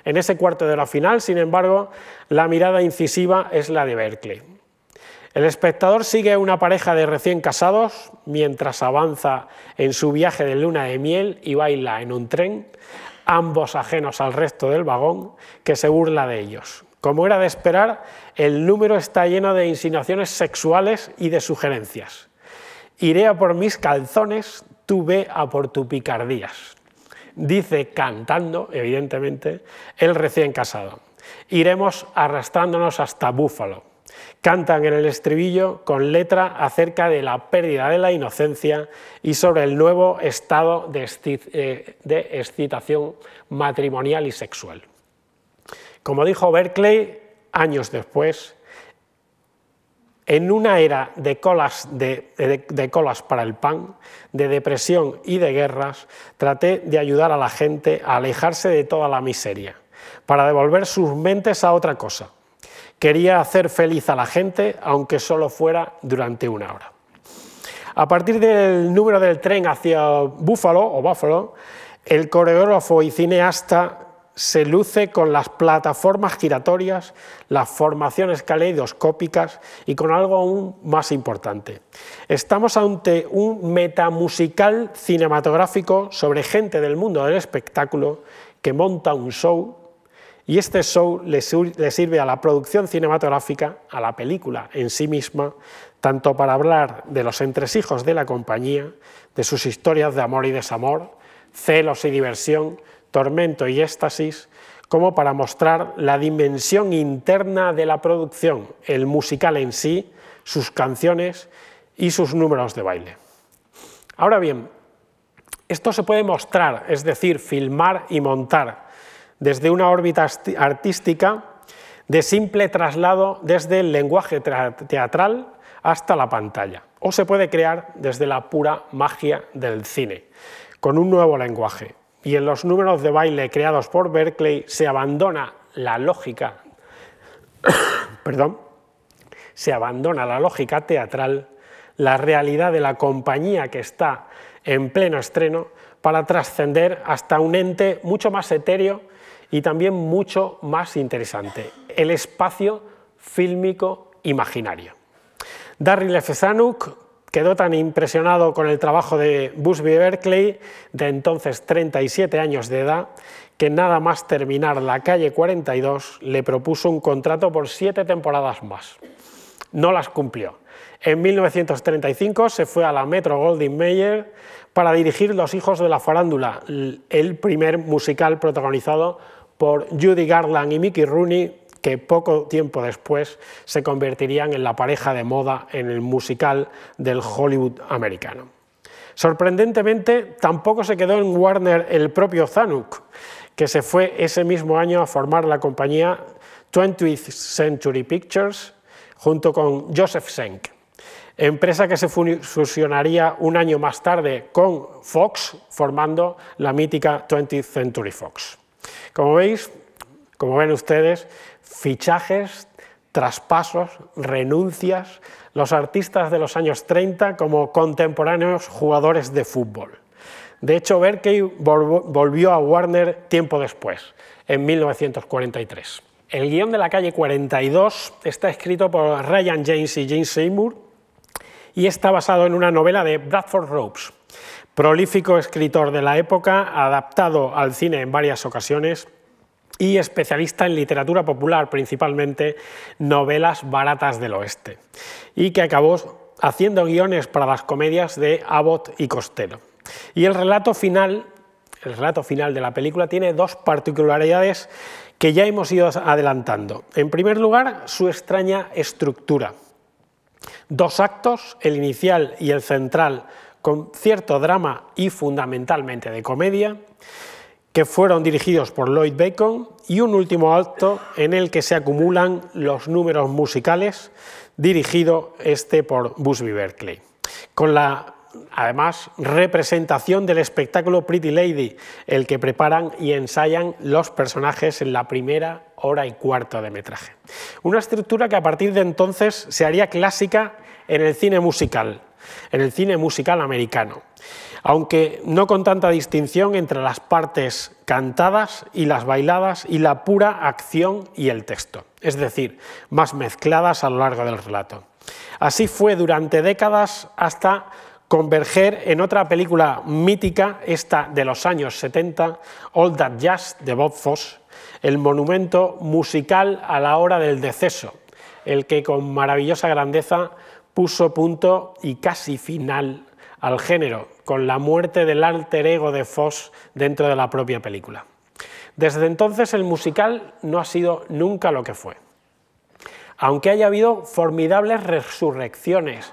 en 0.06 0.18
ese 0.18 0.38
cuarto 0.38 0.68
de 0.68 0.74
hora 0.74 0.86
final, 0.86 1.20
sin 1.20 1.40
embargo, 1.40 1.90
la 2.30 2.48
mirada 2.48 2.82
incisiva 2.82 3.50
es 3.52 3.70
la 3.70 3.86
de 3.86 3.96
Berkeley. 3.96 4.55
El 5.36 5.44
espectador 5.44 6.04
sigue 6.04 6.34
a 6.34 6.40
una 6.40 6.58
pareja 6.58 6.96
de 6.96 7.06
recién 7.06 7.42
casados 7.42 8.12
mientras 8.26 8.82
avanza 8.82 9.48
en 9.78 9.94
su 9.94 10.12
viaje 10.12 10.46
de 10.46 10.56
luna 10.56 10.86
de 10.86 10.98
miel 10.98 11.40
y 11.44 11.54
baila 11.54 12.02
en 12.02 12.12
un 12.12 12.28
tren, 12.28 12.68
ambos 13.26 13.76
ajenos 13.76 14.20
al 14.20 14.34
resto 14.34 14.72
del 14.72 14.84
vagón, 14.84 15.34
que 15.64 15.76
se 15.76 15.88
burla 15.88 16.26
de 16.26 16.40
ellos. 16.40 16.86
Como 17.02 17.28
era 17.28 17.38
de 17.38 17.46
esperar, 17.46 18.04
el 18.36 18.66
número 18.66 18.98
está 18.98 19.28
lleno 19.28 19.54
de 19.54 19.68
insinuaciones 19.68 20.32
sexuales 20.32 21.12
y 21.20 21.30
de 21.30 21.42
sugerencias. 21.42 22.30
Iré 22.98 23.28
a 23.28 23.38
por 23.38 23.54
mis 23.54 23.78
calzones, 23.78 24.66
tú 24.88 25.06
ve 25.06 25.28
a 25.32 25.48
por 25.48 25.68
tu 25.68 25.88
picardías 25.88 26.76
dice 27.36 27.90
cantando, 27.90 28.70
evidentemente, 28.72 29.62
el 29.98 30.16
recién 30.16 30.54
casado. 30.54 31.00
Iremos 31.50 32.08
arrastrándonos 32.16 33.00
hasta 33.00 33.32
Búfalo. 33.32 33.84
Cantan 34.42 34.86
en 34.86 34.94
el 34.94 35.06
estribillo 35.06 35.84
con 35.84 36.12
letra 36.12 36.48
acerca 36.58 37.10
de 37.10 37.22
la 37.22 37.50
pérdida 37.50 37.90
de 37.90 37.98
la 37.98 38.12
inocencia 38.12 38.90
y 39.22 39.34
sobre 39.34 39.64
el 39.64 39.78
nuevo 39.78 40.20
estado 40.20 40.88
de, 40.88 41.10
eh, 41.54 41.98
excitación 42.32 43.16
matrimonial 43.50 44.28
y 44.28 44.32
sexual. 44.32 44.84
Como 46.04 46.24
dijo 46.26 46.52
Berkeley 46.52 47.20
años 47.52 47.92
después, 47.92 48.56
en 50.28 50.52
una 50.52 50.80
era 50.80 51.12
de 51.16 51.40
colas, 51.40 51.88
de, 51.92 52.90
colas, 52.92 53.22
para 53.22 53.44
el 53.44 53.54
pan, 53.54 53.96
de 54.32 54.48
depresión 54.48 55.20
y 55.24 55.38
de 55.38 55.54
guerras, 55.54 56.08
traté 56.38 56.80
de 56.80 56.98
ayudar 56.98 57.32
a 57.32 57.38
la 57.38 57.50
gente 57.50 58.02
a 58.04 58.18
alejarse 58.18 58.70
de 58.70 58.84
toda 58.84 59.08
la 59.08 59.22
miseria, 59.22 59.76
para 60.26 60.48
devolver 60.48 60.86
sus 60.86 61.16
mentes 61.16 61.64
a 61.64 61.74
otra 61.74 61.96
cosa. 61.96 62.30
Quería 63.00 63.40
hacer 63.40 63.70
feliz 63.70 64.10
a 64.10 64.16
la 64.16 64.26
gente, 64.26 64.76
aunque 64.82 65.20
solo 65.20 65.50
fuera 65.50 65.94
durante 66.02 66.48
una 66.48 66.74
hora. 66.74 66.92
A 67.96 68.08
partir 68.08 68.40
del 68.40 68.94
número 68.94 69.20
del 69.20 69.40
tren 69.40 69.68
hacia 69.68 70.22
Buffalo, 70.22 70.82
o 70.82 71.02
Buffalo, 71.02 71.54
el 72.06 72.30
coreógrafo 72.30 73.02
y 73.02 73.12
cineasta 73.12 74.06
se 74.36 74.66
luce 74.66 75.12
con 75.12 75.32
las 75.32 75.48
plataformas 75.48 76.38
giratorias, 76.38 77.14
las 77.48 77.70
formaciones 77.70 78.44
caleidoscópicas 78.44 79.62
y 79.86 79.96
con 79.96 80.12
algo 80.12 80.36
aún 80.36 80.76
más 80.84 81.14
importante. 81.14 81.82
Estamos 82.28 82.76
ante 82.76 83.26
un 83.32 83.74
metamusical 83.74 84.92
cinematográfico 84.94 86.10
sobre 86.12 86.44
gente 86.44 86.82
del 86.82 86.98
mundo 86.98 87.24
del 87.24 87.36
espectáculo 87.36 88.24
que 88.62 88.74
monta 88.74 89.14
un 89.14 89.32
show 89.32 89.85
y 90.48 90.60
este 90.60 90.84
show 90.84 91.22
le 91.26 91.42
sirve 91.42 92.20
a 92.20 92.26
la 92.26 92.40
producción 92.40 92.88
cinematográfica, 92.88 93.80
a 93.90 94.00
la 94.00 94.16
película 94.16 94.70
en 94.74 94.90
sí 94.90 95.08
misma, 95.08 95.54
tanto 96.00 96.36
para 96.36 96.54
hablar 96.54 97.04
de 97.08 97.24
los 97.24 97.42
entresijos 97.42 98.06
de 98.06 98.14
la 98.14 98.26
compañía, 98.26 98.92
de 99.36 99.44
sus 99.44 99.66
historias 99.66 100.14
de 100.14 100.22
amor 100.22 100.46
y 100.46 100.52
desamor, 100.52 101.18
celos 101.52 102.06
y 102.06 102.12
diversión, 102.12 102.80
tormento 103.10 103.68
y 103.68 103.82
éxtasis, 103.82 104.48
como 104.88 105.16
para 105.16 105.34
mostrar 105.34 105.94
la 105.98 106.20
dimensión 106.20 106.94
interna 106.94 107.74
de 107.74 107.88
la 107.88 108.02
producción, 108.02 108.68
el 108.84 109.08
musical 109.08 109.58
en 109.58 109.74
sí, 109.74 110.12
sus 110.44 110.70
canciones 110.70 111.50
y 111.98 112.12
sus 112.12 112.36
números 112.36 112.76
de 112.76 112.84
baile. 112.84 113.18
Ahora 114.16 114.38
bien, 114.38 114.70
esto 115.68 115.92
se 115.92 116.04
puede 116.04 116.24
mostrar, 116.24 116.86
es 116.88 117.04
decir, 117.04 117.40
filmar 117.40 118.06
y 118.10 118.22
montar 118.22 118.85
desde 119.40 119.70
una 119.70 119.90
órbita 119.90 120.28
artística 120.58 121.44
de 122.08 122.22
simple 122.22 122.70
traslado 122.70 123.40
desde 123.42 123.80
el 123.80 123.92
lenguaje 123.92 124.42
teatral 124.42 125.48
hasta 125.82 126.16
la 126.16 126.30
pantalla, 126.30 126.84
o 127.00 127.12
se 127.12 127.26
puede 127.26 127.50
crear 127.50 127.90
desde 127.96 128.26
la 128.26 128.50
pura 128.50 128.84
magia 128.92 129.44
del 129.54 129.86
cine, 129.86 130.26
con 130.80 130.98
un 130.98 131.10
nuevo 131.10 131.38
lenguaje, 131.38 131.96
y 132.24 132.36
en 132.36 132.46
los 132.46 132.66
números 132.66 133.02
de 133.02 133.12
baile 133.12 133.50
creados 133.50 133.88
por 133.88 134.12
Berkeley 134.12 134.64
se 134.68 134.88
abandona 134.88 135.54
la 135.76 135.98
lógica, 135.98 136.56
perdón, 138.24 138.60
se 139.54 139.74
abandona 139.74 140.26
la 140.26 140.40
lógica 140.40 140.82
teatral, 140.82 141.50
la 141.98 142.18
realidad 142.18 142.72
de 142.72 142.82
la 142.82 142.96
compañía 142.96 143.70
que 143.70 143.80
está 143.80 144.26
en 144.64 144.90
pleno 144.90 145.18
estreno 145.18 145.68
para 146.02 146.26
trascender 146.26 147.02
hasta 147.06 147.40
un 147.40 147.56
ente 147.56 148.00
mucho 148.04 148.32
más 148.32 148.52
etéreo 148.52 149.02
y 149.52 149.62
también 149.62 149.94
mucho 149.94 150.60
más 150.62 150.98
interesante, 150.98 151.72
el 151.96 152.12
espacio 152.12 152.82
fílmico 153.18 154.12
imaginario. 154.24 154.94
Darryl 155.80 156.16
F. 156.16 156.34
Zanuck 156.34 156.98
quedó 157.32 157.56
tan 157.56 157.74
impresionado 157.74 158.54
con 158.54 158.68
el 158.68 158.80
trabajo 158.80 159.18
de 159.18 159.52
Busby 159.58 159.98
Berkeley, 159.98 160.60
de 160.94 161.08
entonces 161.10 161.66
37 161.66 162.40
años 162.40 162.70
de 162.70 162.80
edad, 162.80 163.10
que 163.58 163.70
nada 163.70 164.00
más 164.00 164.28
terminar 164.28 164.82
la 164.82 165.02
calle 165.02 165.32
42 165.32 166.20
le 166.22 166.44
propuso 166.44 166.90
un 166.90 167.02
contrato 167.02 167.52
por 167.52 167.68
siete 167.68 168.06
temporadas 168.06 168.64
más. 168.64 168.98
No 169.72 169.92
las 169.92 170.08
cumplió. 170.08 170.58
En 171.06 171.22
1935 171.22 172.50
se 172.50 172.66
fue 172.66 172.84
a 172.84 172.92
la 172.92 173.06
Metro 173.06 173.38
Goldwyn 173.38 173.78
Mayer 173.78 174.34
para 174.74 174.92
dirigir 174.92 175.36
Los 175.36 175.54
hijos 175.54 175.78
de 175.78 175.88
la 175.88 176.00
farándula, 176.00 176.62
el 176.68 177.38
primer 177.38 177.78
musical 177.78 178.40
protagonizado 178.40 179.20
por 179.60 179.88
Judy 179.90 180.26
Garland 180.26 180.74
y 180.74 180.80
Mickey 180.80 181.06
Rooney, 181.06 181.62
que 181.84 182.00
poco 182.00 182.48
tiempo 182.48 182.82
después 182.82 183.38
se 183.66 183.84
convertirían 183.84 184.54
en 184.54 184.64
la 184.64 184.76
pareja 184.76 185.14
de 185.14 185.24
moda 185.24 185.68
en 185.72 185.92
el 185.92 186.02
musical 186.02 186.70
del 186.98 187.20
Hollywood 187.20 187.82
americano. 187.88 188.48
Sorprendentemente, 189.14 190.24
tampoco 190.42 190.84
se 190.84 190.98
quedó 190.98 191.20
en 191.20 191.38
Warner 191.38 191.86
el 191.92 192.10
propio 192.10 192.48
Zanuck, 192.48 193.04
que 193.56 193.68
se 193.68 193.84
fue 193.84 194.16
ese 194.18 194.44
mismo 194.44 194.80
año 194.80 195.04
a 195.04 195.06
formar 195.06 195.46
la 195.46 195.60
compañía 195.60 196.20
20th 196.74 197.30
Century 197.30 198.02
Pictures 198.02 198.74
junto 199.18 199.54
con 199.54 199.96
Joseph 199.96 200.28
Schenck, 200.28 200.75
empresa 201.38 201.88
que 201.88 201.98
se 201.98 202.08
fusionaría 202.08 203.36
un 203.40 203.58
año 203.58 203.80
más 203.80 204.02
tarde 204.02 204.48
con 204.52 204.88
Fox, 205.04 205.58
formando 205.70 206.38
la 206.58 206.74
mítica 206.74 207.28
20th 207.28 207.64
Century 207.64 208.12
Fox. 208.12 208.58
Como 209.14 209.36
veis, 209.36 209.72
como 210.38 210.58
ven 210.58 210.72
ustedes, 210.72 211.28
fichajes, 211.62 212.68
traspasos, 213.12 213.92
renuncias, 214.16 215.22
los 215.54 215.72
artistas 215.72 216.32
de 216.32 216.40
los 216.40 216.58
años 216.58 216.86
30 216.86 217.38
como 217.38 217.72
contemporáneos 217.72 218.68
jugadores 218.68 219.34
de 219.34 219.46
fútbol. 219.46 220.00
De 220.62 220.76
hecho, 220.76 221.00
Berkey 221.00 221.42
volvió 221.42 222.52
a 222.52 222.58
Warner 222.58 223.28
tiempo 223.28 223.60
después, 223.60 224.14
en 224.48 224.66
1943. 224.66 226.02
El 226.30 226.50
guion 226.50 226.72
de 226.72 226.78
la 226.78 226.90
calle 226.90 227.14
42 227.14 228.14
está 228.24 228.50
escrito 228.50 228.90
por 228.90 229.26
Ryan 229.26 229.64
James 229.64 229.96
y 229.98 230.10
James 230.10 230.30
Seymour 230.30 230.85
y 231.76 231.88
está 231.88 232.10
basado 232.10 232.46
en 232.46 232.54
una 232.54 232.72
novela 232.72 233.04
de 233.04 233.18
Bradford 233.18 233.70
Ropes, 233.70 234.14
prolífico 234.74 235.38
escritor 235.38 235.92
de 235.92 236.02
la 236.02 236.18
época, 236.18 236.86
adaptado 236.86 237.56
al 237.56 237.76
cine 237.76 238.02
en 238.02 238.12
varias 238.12 238.46
ocasiones 238.46 239.08
y 239.78 239.98
especialista 239.98 240.66
en 240.66 240.76
literatura 240.76 241.24
popular, 241.24 241.70
principalmente 241.70 242.56
novelas 242.98 243.70
baratas 243.70 244.20
del 244.20 244.34
oeste, 244.34 244.78
y 245.36 245.52
que 245.52 245.62
acabó 245.62 246.34
haciendo 246.42 246.86
guiones 246.86 247.28
para 247.28 247.46
las 247.46 247.64
comedias 247.64 248.20
de 248.20 248.42
Abbott 248.48 248.94
y 248.98 249.08
Costello. 249.08 249.60
Y 250.14 250.26
el 250.26 250.34
relato 250.34 250.74
final, 250.74 251.26
el 251.84 251.96
relato 251.96 252.24
final 252.24 252.54
de 252.54 252.62
la 252.62 252.74
película 252.74 253.08
tiene 253.08 253.34
dos 253.34 253.58
particularidades 253.58 254.70
que 255.18 255.34
ya 255.34 255.46
hemos 255.46 255.72
ido 255.72 255.90
adelantando. 255.90 256.84
En 256.96 257.10
primer 257.10 257.38
lugar, 257.38 257.84
su 257.86 258.08
extraña 258.08 258.70
estructura. 258.74 259.54
Dos 260.70 261.00
actos, 261.00 261.58
el 261.62 261.76
inicial 261.76 262.36
y 262.40 262.52
el 262.52 262.62
central, 262.62 263.26
con 263.62 263.92
cierto 263.96 264.40
drama 264.40 264.86
y 264.96 265.10
fundamentalmente 265.10 266.12
de 266.12 266.22
comedia, 266.22 266.78
que 267.74 267.86
fueron 267.86 268.24
dirigidos 268.24 268.72
por 268.72 268.90
Lloyd 268.90 269.16
Bacon, 269.18 269.68
y 269.88 270.00
un 270.00 270.16
último 270.16 270.56
acto 270.56 271.00
en 271.18 271.34
el 271.34 271.52
que 271.52 271.62
se 271.62 271.76
acumulan 271.76 272.42
los 272.54 272.88
números 272.88 273.30
musicales, 273.30 274.12
dirigido 274.58 275.34
este 275.44 275.84
por 275.84 276.14
Busby 276.18 276.52
Berkeley, 276.52 277.02
con 277.54 277.74
la 277.74 278.16
además 278.52 279.10
representación 279.18 280.26
del 280.26 280.38
espectáculo 280.38 281.06
Pretty 281.06 281.32
Lady, 281.32 281.78
el 282.08 282.28
que 282.28 282.40
preparan 282.40 282.92
y 283.00 283.14
ensayan 283.14 283.76
los 283.80 284.12
personajes 284.12 284.82
en 284.82 284.94
la 284.94 285.08
primera 285.08 285.64
hora 285.86 286.06
y 286.06 286.14
cuarto 286.14 286.62
de 286.62 286.70
metraje. 286.70 287.14
Una 287.64 287.80
estructura 287.80 288.28
que 288.28 288.36
a 288.36 288.44
partir 288.44 288.74
de 288.74 288.82
entonces 288.82 289.48
se 289.50 289.66
haría 289.66 289.88
clásica 289.88 290.58
en 290.88 291.02
el 291.02 291.16
cine 291.16 291.40
musical, 291.40 292.02
en 292.52 292.62
el 292.62 292.72
cine 292.72 292.98
musical 292.98 293.42
americano 293.42 294.02
aunque 294.68 295.22
no 295.26 295.46
con 295.46 295.64
tanta 295.64 295.90
distinción 295.90 296.56
entre 296.56 296.82
las 296.82 297.00
partes 297.00 297.72
cantadas 297.86 298.66
y 298.74 298.88
las 298.88 299.06
bailadas 299.06 299.64
y 299.70 299.78
la 299.78 300.04
pura 300.04 300.48
acción 300.48 301.08
y 301.16 301.30
el 301.30 301.46
texto, 301.46 301.86
es 302.02 302.16
decir, 302.16 302.58
más 302.90 303.14
mezcladas 303.14 303.84
a 303.84 303.92
lo 303.92 304.00
largo 304.00 304.26
del 304.26 304.40
relato. 304.40 304.84
Así 305.40 305.68
fue 305.68 305.96
durante 305.96 306.42
décadas 306.42 307.10
hasta 307.16 307.68
converger 308.08 308.82
en 308.86 309.02
otra 309.02 309.30
película 309.30 309.84
mítica, 309.86 310.60
esta 310.66 311.10
de 311.14 311.26
los 311.26 311.46
años 311.46 311.78
70, 311.78 312.40
All 312.74 312.96
That 312.96 313.18
Jazz 313.20 313.58
de 313.60 313.76
Bob 313.76 313.94
Fosse, 313.94 314.40
el 314.82 314.98
monumento 314.98 315.78
musical 315.82 316.62
a 316.68 316.80
la 316.80 316.98
hora 316.98 317.20
del 317.20 317.42
deceso, 317.42 317.94
el 318.46 318.66
que 318.66 318.84
con 318.84 319.14
maravillosa 319.14 319.68
grandeza 319.68 320.32
puso 320.74 321.14
punto 321.14 321.74
y 321.82 321.96
casi 321.96 322.38
final 322.38 323.06
al 323.40 323.60
género, 323.60 324.08
con 324.24 324.48
la 324.48 324.58
muerte 324.58 325.06
del 325.06 325.24
alter 325.24 325.68
ego 325.68 325.92
de 325.92 326.04
Foss 326.06 326.52
dentro 326.74 327.08
de 327.08 327.16
la 327.16 327.30
propia 327.30 327.60
película. 327.60 328.06
Desde 328.76 329.06
entonces 329.06 329.54
el 329.54 329.64
musical 329.64 330.34
no 330.42 330.60
ha 330.60 330.66
sido 330.66 331.06
nunca 331.10 331.52
lo 331.52 331.64
que 331.64 331.74
fue. 331.74 331.96
Aunque 333.18 333.50
haya 333.50 333.68
habido 333.68 334.04
formidables 334.04 334.84
resurrecciones, 334.84 336.12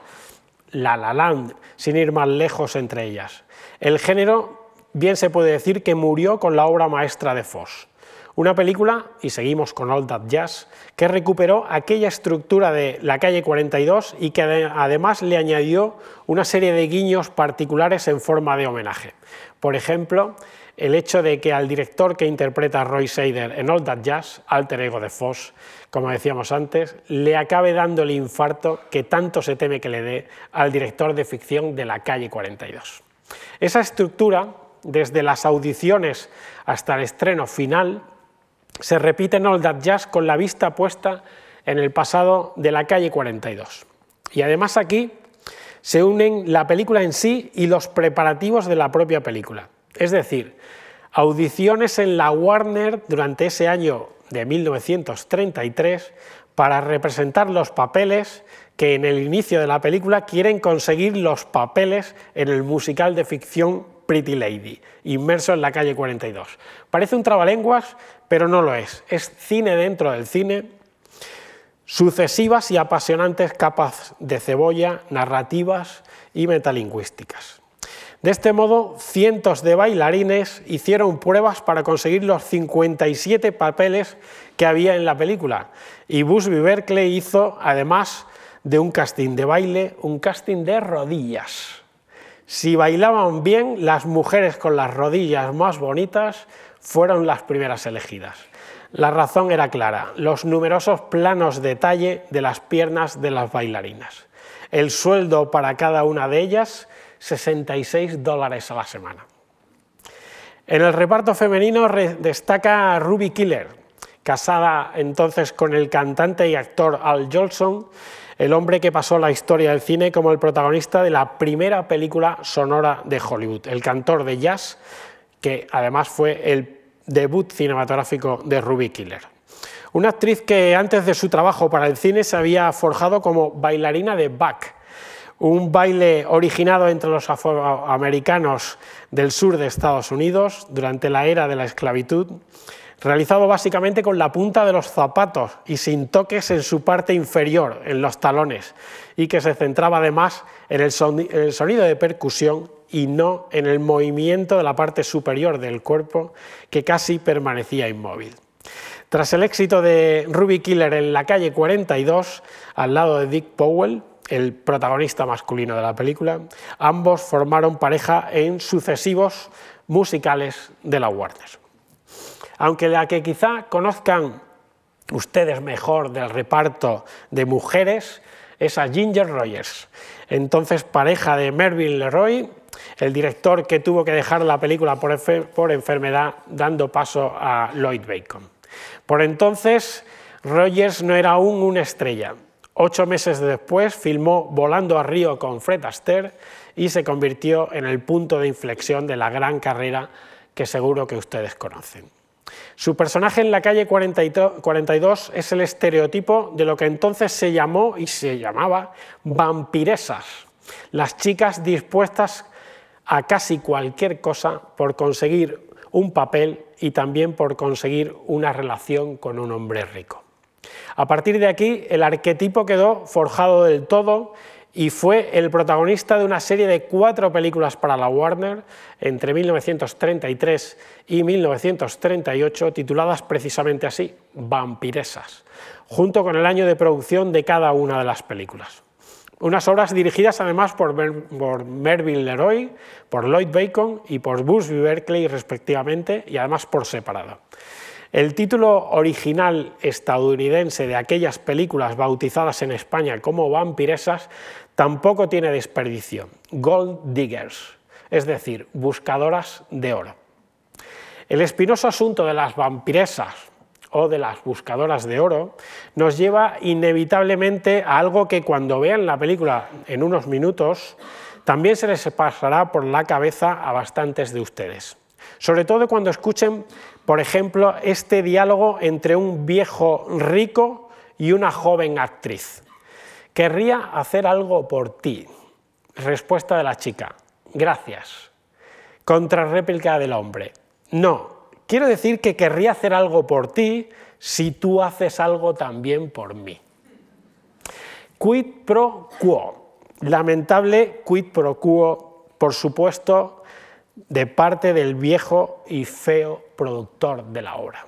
La 0.70 0.96
La 0.96 1.12
Land, 1.12 1.55
sin 1.77 1.96
ir 1.96 2.12
más 2.12 2.29
lejos 2.29 2.77
entre 2.77 3.05
ellas. 3.05 3.44
El 3.81 3.98
género 3.98 4.70
bien 4.92 5.16
se 5.16 5.31
puede 5.31 5.51
decir 5.51 5.83
que 5.83 5.94
murió 5.94 6.38
con 6.38 6.55
la 6.55 6.66
obra 6.66 6.88
maestra 6.88 7.35
de 7.35 7.42
Foss. 7.42 7.88
Una 8.35 8.55
película, 8.55 9.07
y 9.21 9.29
seguimos 9.29 9.75
con 9.75 9.90
All 9.90 10.07
That 10.07 10.23
Jazz, 10.27 10.68
que 10.97 11.07
recuperó 11.07 11.66
aquella 11.68 12.09
estructura 12.09 12.73
de 12.73 12.99
la 13.03 13.18
calle 13.18 13.42
42 13.42 14.16
y 14.18 14.31
que 14.31 14.42
además 14.42 15.21
le 15.21 15.37
añadió 15.37 15.99
una 16.27 16.45
serie 16.45 16.73
de 16.73 16.88
guiños 16.88 17.29
particulares 17.29 18.09
en 18.09 18.23
forma 18.23 18.57
de 18.57 18.66
homenaje. 18.66 19.12
Por 19.61 19.77
ejemplo, 19.77 20.35
el 20.79 20.95
hecho 20.95 21.23
de 21.23 21.40
que 21.40 21.53
al 21.53 21.68
director 21.68 22.16
que 22.16 22.25
interpreta 22.25 22.81
a 22.81 22.85
Roy 22.85 23.07
Seider 23.07 23.53
en 23.59 23.68
All 23.68 23.85
That 23.85 23.99
Jazz, 24.01 24.42
alter 24.47 24.81
ego 24.81 24.99
de 24.99 25.11
Foss, 25.11 25.53
como 25.90 26.11
decíamos 26.11 26.53
antes, 26.53 26.97
le 27.09 27.37
acabe 27.37 27.75
dando 27.75 28.03
el 28.03 28.11
infarto 28.12 28.81
que 28.90 29.05
tanto 29.05 29.42
se 29.42 29.57
teme 29.57 29.81
que 29.81 29.90
le 29.90 30.01
dé 30.01 30.29
al 30.53 30.73
director 30.73 31.14
de 31.14 31.27
ficción 31.27 31.77
de 31.77 31.85
la 31.85 32.01
calle 32.01 32.31
42. 32.31 33.03
Esa 33.61 33.81
estructura, 33.81 34.55
desde 34.83 35.23
las 35.23 35.45
audiciones 35.45 36.31
hasta 36.64 36.95
el 36.95 37.03
estreno 37.03 37.47
final, 37.47 38.03
se 38.83 38.99
repite 38.99 39.38
en 39.38 39.47
All 39.47 39.62
That 39.62 39.81
Jazz 39.81 40.07
con 40.07 40.27
la 40.27 40.37
vista 40.37 40.75
puesta 40.75 41.23
en 41.64 41.79
el 41.79 41.92
pasado 41.92 42.53
de 42.57 42.73
la 42.73 42.87
calle 42.87 43.11
42. 43.11 43.87
Y 44.33 44.42
además 44.42 44.77
aquí 44.77 45.12
se 45.81 46.03
unen 46.03 46.53
la 46.53 46.66
película 46.66 47.03
en 47.03 47.12
sí 47.12 47.51
y 47.55 47.66
los 47.66 47.88
preparativos 47.88 48.66
de 48.66 48.77
la 48.77 48.90
propia 48.90 49.23
película. 49.23 49.68
Es 49.95 50.11
decir, 50.11 50.57
audiciones 51.12 51.99
en 51.99 52.16
la 52.16 52.31
Warner 52.31 53.03
durante 53.09 53.47
ese 53.47 53.68
año 53.68 54.09
de 54.31 54.47
1933 54.47 56.12
para 56.55 56.81
representar 56.81 57.51
los 57.51 57.71
papeles 57.71 58.45
que 58.77 58.95
en 58.95 59.05
el 59.05 59.18
inicio 59.18 59.61
de 59.61 59.66
la 59.66 59.81
película 59.81 60.25
quieren 60.25 60.59
conseguir 60.59 61.16
los 61.16 61.45
papeles 61.45 62.16
en 62.35 62.49
el 62.49 62.62
musical 62.62 63.14
de 63.14 63.25
ficción 63.25 63.87
Pretty 64.12 64.35
Lady, 64.35 64.79
inmerso 65.05 65.55
en 65.55 65.62
la 65.62 65.72
calle 65.72 65.94
42. 65.94 66.59
Parece 66.90 67.16
un 67.16 67.22
trabalenguas, 67.22 67.96
pero 68.29 68.46
no 68.46 68.61
lo 68.61 68.75
es. 68.75 69.03
Es 69.09 69.33
cine 69.38 69.75
dentro 69.75 70.12
del 70.12 70.27
cine, 70.27 70.64
sucesivas 71.87 72.70
y 72.70 72.77
apasionantes 72.77 73.55
capas 73.55 74.14
de 74.18 74.38
cebolla, 74.38 75.01
narrativas 75.09 76.03
y 76.35 76.46
metalingüísticas. 76.46 77.62
De 78.20 78.31
este 78.31 78.53
modo, 78.53 78.96
cientos 78.98 79.62
de 79.62 79.77
bailarines 79.77 80.61
hicieron 80.66 81.18
pruebas 81.18 81.62
para 81.62 81.83
conseguir 81.83 82.22
los 82.22 82.44
57 82.44 83.51
papeles 83.53 84.18
que 84.59 84.66
había 84.66 84.94
en 84.94 85.07
la 85.07 85.16
película. 85.16 85.68
Y 86.07 86.22
Busby 86.22 86.61
Berkeley 86.61 87.16
hizo, 87.16 87.57
además 87.62 88.27
de 88.62 88.79
un 88.79 88.90
casting 88.92 89.37
de 89.37 89.46
baile, 89.46 89.96
un 90.03 90.18
casting 90.18 90.64
de 90.64 90.81
rodillas. 90.81 91.82
Si 92.53 92.77
bailaban 92.77 93.43
bien, 93.43 93.87
las 93.87 94.05
mujeres 94.05 94.59
con 94.59 94.77
las 94.77 94.93
rodillas 94.93 95.55
más 95.55 95.79
bonitas 95.79 96.47
fueron 96.81 97.27
las 97.27 97.45
primeras 97.45 97.87
elegidas. 97.87 98.37
La 98.91 99.11
razón 99.11 99.51
era 99.51 99.71
clara, 99.71 100.12
los 100.17 100.45
numerosos 100.45 101.01
planos 101.01 101.62
detalle 101.62 102.25
de 102.29 102.43
las 102.43 102.61
piernas 102.61 103.23
de 103.23 103.31
las 103.31 103.51
bailarinas. 103.51 104.27
El 104.71 104.91
sueldo 104.91 105.51
para 105.51 105.79
cada 105.79 106.05
una 106.05 106.29
de 106.29 106.41
ellas, 106.41 106.88
66 107.21 108.23
dólares 108.23 108.71
a 108.71 108.75
la 108.75 108.85
semana. 108.85 109.25
En 110.67 110.83
el 110.83 110.93
reparto 110.93 111.35
femenino 111.35 111.88
destaca 111.88 112.99
Ruby 112.99 113.31
Killer, 113.31 113.69
casada 114.23 114.93
entonces 114.95 115.55
con 115.55 115.73
el 115.73 115.88
cantante 115.88 116.51
y 116.51 116.55
actor 116.55 117.01
Al 117.03 117.31
Jolson, 117.33 117.87
el 118.42 118.52
hombre 118.55 118.81
que 118.81 118.90
pasó 118.90 119.20
la 119.20 119.31
historia 119.31 119.70
del 119.70 119.81
cine 119.81 120.11
como 120.11 120.33
el 120.33 120.40
protagonista 120.40 121.05
de 121.05 121.11
la 121.11 121.38
primera 121.38 121.87
película 121.87 122.38
sonora 122.42 123.00
de 123.05 123.20
Hollywood, 123.20 123.68
el 123.68 123.81
cantor 123.81 124.24
de 124.24 124.37
jazz 124.38 124.78
que 125.40 125.68
además 125.70 126.09
fue 126.09 126.52
el 126.52 126.81
debut 127.07 127.52
cinematográfico 127.52 128.42
de 128.44 128.61
Ruby 128.61 128.88
Killer. 128.88 129.22
Una 129.92 130.09
actriz 130.09 130.42
que 130.42 130.74
antes 130.74 131.07
de 131.07 131.14
su 131.14 131.28
trabajo 131.28 131.70
para 131.70 131.87
el 131.87 131.96
cine 131.96 132.24
se 132.24 132.37
había 132.37 132.72
forjado 132.72 133.22
como 133.22 133.52
bailarina 133.52 134.16
de 134.16 134.26
back, 134.26 134.74
un 135.38 135.70
baile 135.70 136.26
originado 136.26 136.88
entre 136.88 137.11
los 137.11 137.31
afroamericanos 137.31 138.76
del 139.12 139.31
sur 139.31 139.57
de 139.57 139.68
Estados 139.68 140.11
Unidos 140.11 140.66
durante 140.68 141.11
la 141.11 141.28
era 141.28 141.46
de 141.46 141.55
la 141.55 141.64
esclavitud, 141.64 142.26
realizado 143.05 143.47
básicamente 143.47 144.03
con 144.03 144.19
la 144.19 144.33
punta 144.33 144.65
de 144.65 144.73
los 144.73 144.87
zapatos 144.87 145.53
y 145.67 145.77
sin 145.77 146.09
toques 146.09 146.51
en 146.51 146.62
su 146.62 146.83
parte 146.83 147.15
inferior, 147.15 147.83
en 147.85 148.01
los 148.03 148.19
talones, 148.19 148.75
y 149.17 149.29
que 149.29 149.41
se 149.41 149.55
centraba 149.55 149.99
además 149.99 150.45
en 150.69 150.81
el 150.81 150.93
sonido 150.93 151.85
de 151.85 151.97
percusión 151.97 152.71
y 152.91 153.07
no 153.07 153.49
en 153.51 153.67
el 153.67 153.81
movimiento 153.81 154.57
de 154.57 154.62
la 154.62 154.77
parte 154.77 155.03
superior 155.03 155.59
del 155.59 155.83
cuerpo, 155.83 156.35
que 156.71 156.85
casi 156.85 157.19
permanecía 157.19 157.88
inmóvil. 157.88 158.35
Tras 159.09 159.33
el 159.33 159.43
éxito 159.43 159.83
de 159.83 160.27
Ruby 160.29 160.61
Killer 160.61 160.95
en 160.95 161.12
la 161.12 161.25
calle 161.25 161.53
42, 161.53 162.43
al 162.75 162.95
lado 162.95 163.19
de 163.19 163.27
Dick 163.27 163.45
Powell, 163.57 164.03
el 164.29 164.55
protagonista 164.55 165.27
masculino 165.27 165.77
de 165.77 165.83
la 165.83 165.95
película, 165.95 166.41
ambos 166.79 167.23
formaron 167.23 167.77
pareja 167.77 168.29
en 168.33 168.61
sucesivos 168.61 169.51
musicales 169.87 170.71
de 170.83 171.01
la 171.01 171.09
Warner. 171.09 171.62
Aunque 172.59 172.88
la 172.88 173.07
que 173.07 173.22
quizá 173.22 173.66
conozcan 173.68 174.40
ustedes 175.12 175.61
mejor 175.61 176.11
del 176.11 176.31
reparto 176.31 177.05
de 177.31 177.44
mujeres 177.44 178.22
es 178.59 178.79
a 178.79 178.88
Ginger 178.88 179.29
Rogers, 179.29 179.88
entonces 180.29 180.85
pareja 180.85 181.37
de 181.37 181.51
Mervyn 181.53 181.98
Leroy, 181.98 182.48
el 182.98 183.12
director 183.12 183.66
que 183.66 183.81
tuvo 183.81 184.05
que 184.05 184.12
dejar 184.12 184.42
la 184.42 184.59
película 184.59 184.96
por, 184.96 185.18
por 185.51 185.72
enfermedad 185.72 186.35
dando 186.46 186.88
paso 186.88 187.35
a 187.37 187.70
Lloyd 187.75 188.03
Bacon. 188.07 188.48
Por 189.07 189.22
entonces, 189.22 190.05
Rogers 190.42 191.03
no 191.03 191.14
era 191.14 191.31
aún 191.31 191.62
una 191.62 191.83
estrella. 191.83 192.35
Ocho 192.75 193.07
meses 193.07 193.38
después 193.38 193.94
filmó 193.94 194.44
Volando 194.44 194.98
a 194.98 195.03
Río 195.03 195.38
con 195.38 195.61
Fred 195.61 195.85
Astaire 195.85 196.33
y 196.75 196.88
se 196.88 197.05
convirtió 197.05 197.72
en 197.72 197.85
el 197.85 198.01
punto 198.01 198.38
de 198.38 198.48
inflexión 198.48 199.07
de 199.07 199.16
la 199.16 199.29
gran 199.29 199.61
carrera 199.61 200.09
que 200.55 200.67
seguro 200.67 201.07
que 201.07 201.17
ustedes 201.17 201.55
conocen. 201.55 202.11
Su 202.75 202.97
personaje 202.97 203.41
en 203.41 203.51
la 203.51 203.61
calle 203.61 203.87
42 203.87 205.33
es 205.35 205.53
el 205.53 205.61
estereotipo 205.61 206.53
de 206.55 206.65
lo 206.65 206.77
que 206.77 206.87
entonces 206.87 207.33
se 207.33 207.53
llamó 207.53 207.97
y 207.97 208.07
se 208.07 208.38
llamaba 208.38 208.93
vampiresas, 209.25 210.25
las 210.91 211.17
chicas 211.17 211.62
dispuestas 211.62 212.45
a 213.07 213.23
casi 213.25 213.59
cualquier 213.59 214.21
cosa 214.21 214.61
por 214.77 214.97
conseguir 214.97 215.71
un 215.91 216.12
papel 216.12 216.65
y 216.81 216.91
también 216.91 217.35
por 217.35 217.57
conseguir 217.57 218.17
una 218.27 218.53
relación 218.53 219.17
con 219.17 219.38
un 219.38 219.53
hombre 219.53 219.85
rico. 219.85 220.23
A 220.97 221.07
partir 221.07 221.38
de 221.38 221.47
aquí, 221.47 221.85
el 221.88 222.03
arquetipo 222.03 222.67
quedó 222.67 223.07
forjado 223.07 223.65
del 223.65 223.87
todo 223.87 224.35
y 224.75 224.91
fue 224.91 225.31
el 225.39 225.51
protagonista 225.51 226.19
de 226.19 226.25
una 226.25 226.41
serie 226.41 226.67
de 226.67 226.85
cuatro 226.85 227.31
películas 227.31 227.77
para 227.77 227.97
la 227.97 228.09
Warner 228.09 228.63
entre 229.01 229.35
1933 229.35 230.79
y 231.09 231.23
1938, 231.25 232.73
tituladas 232.73 233.23
precisamente 233.23 233.87
así, 233.87 234.15
Vampiresas, 234.35 235.45
junto 235.89 236.25
con 236.25 236.37
el 236.37 236.47
año 236.47 236.67
de 236.67 236.77
producción 236.77 237.33
de 237.33 237.45
cada 237.45 237.73
una 237.73 237.99
de 237.99 238.05
las 238.05 238.23
películas. 238.23 238.83
Unas 239.41 239.67
obras 239.67 239.93
dirigidas 239.93 240.41
además 240.41 240.73
por, 240.73 240.95
Mervyn 240.95 242.25
Leroy, 242.25 242.71
por 243.09 243.27
Lloyd 243.27 243.49
Bacon 243.49 244.01
y 244.09 244.21
por 244.21 244.45
Busby 244.45 244.79
Berkeley 244.79 245.27
respectivamente, 245.27 246.25
y 246.29 246.37
además 246.37 246.65
por 246.65 246.87
separado. 246.87 247.39
El 248.13 248.35
título 248.35 248.91
original 248.91 249.73
estadounidense 249.81 250.87
de 250.87 250.97
aquellas 250.97 251.39
películas 251.39 251.97
bautizadas 251.97 252.61
en 252.61 252.71
España 252.71 253.19
como 253.23 253.49
vampiresas 253.49 254.29
tampoco 254.75 255.29
tiene 255.29 255.51
desperdicio, 255.51 256.29
Gold 256.51 257.15
Diggers, 257.15 257.75
es 258.11 258.27
decir, 258.27 258.69
buscadoras 258.73 259.65
de 259.71 259.95
oro. 259.95 260.15
El 261.29 261.41
espinoso 261.41 261.89
asunto 261.89 262.27
de 262.27 262.35
las 262.35 262.57
vampiresas 262.57 263.35
o 263.91 264.09
de 264.09 264.19
las 264.19 264.43
buscadoras 264.45 265.05
de 265.05 265.21
oro 265.21 265.57
nos 265.95 266.19
lleva 266.19 266.57
inevitablemente 266.61 267.85
a 267.87 267.99
algo 267.99 268.29
que 268.29 268.43
cuando 268.43 268.81
vean 268.81 269.07
la 269.07 269.19
película 269.19 269.69
en 269.87 270.03
unos 270.03 270.27
minutos 270.27 270.97
también 271.45 271.77
se 271.77 271.87
les 271.87 272.11
pasará 272.11 272.71
por 272.73 272.85
la 272.85 273.05
cabeza 273.05 273.53
a 273.53 273.73
bastantes 273.73 274.33
de 274.33 274.41
ustedes. 274.41 274.97
Sobre 275.39 275.65
todo 275.65 275.89
cuando 275.89 276.11
escuchen, 276.11 276.65
por 277.05 277.21
ejemplo, 277.21 277.75
este 277.83 278.23
diálogo 278.23 278.79
entre 278.81 279.17
un 279.17 279.45
viejo 279.45 280.07
rico 280.19 280.91
y 281.19 281.33
una 281.33 281.51
joven 281.51 281.99
actriz. 281.99 282.63
Querría 283.35 283.79
hacer 283.95 284.27
algo 284.27 284.68
por 284.68 284.99
ti. 284.99 285.27
Respuesta 285.95 286.57
de 286.57 286.62
la 286.62 286.77
chica. 286.77 287.14
Gracias. 287.55 288.31
Contrarréplica 289.05 289.99
del 289.99 290.12
hombre. 290.12 290.53
No, 290.90 291.49
quiero 291.66 291.87
decir 291.87 292.21
que 292.21 292.37
querría 292.37 292.73
hacer 292.73 292.95
algo 292.95 293.27
por 293.27 293.53
ti 293.53 293.88
si 294.18 294.53
tú 294.53 294.83
haces 294.83 295.18
algo 295.21 295.55
también 295.55 296.11
por 296.11 296.35
mí. 296.35 296.61
Quid 298.18 298.64
pro 298.64 299.09
quo. 299.18 299.77
Lamentable 300.01 301.03
quid 301.07 301.33
pro 301.33 301.59
quo, 301.59 302.27
por 302.38 302.55
supuesto, 302.55 303.42
de 303.95 304.27
parte 304.27 304.73
del 304.73 304.95
viejo 304.95 305.64
y 305.66 305.85
feo 305.85 306.42
productor 306.57 307.25
de 307.25 307.42
la 307.42 307.57
obra. 307.57 307.87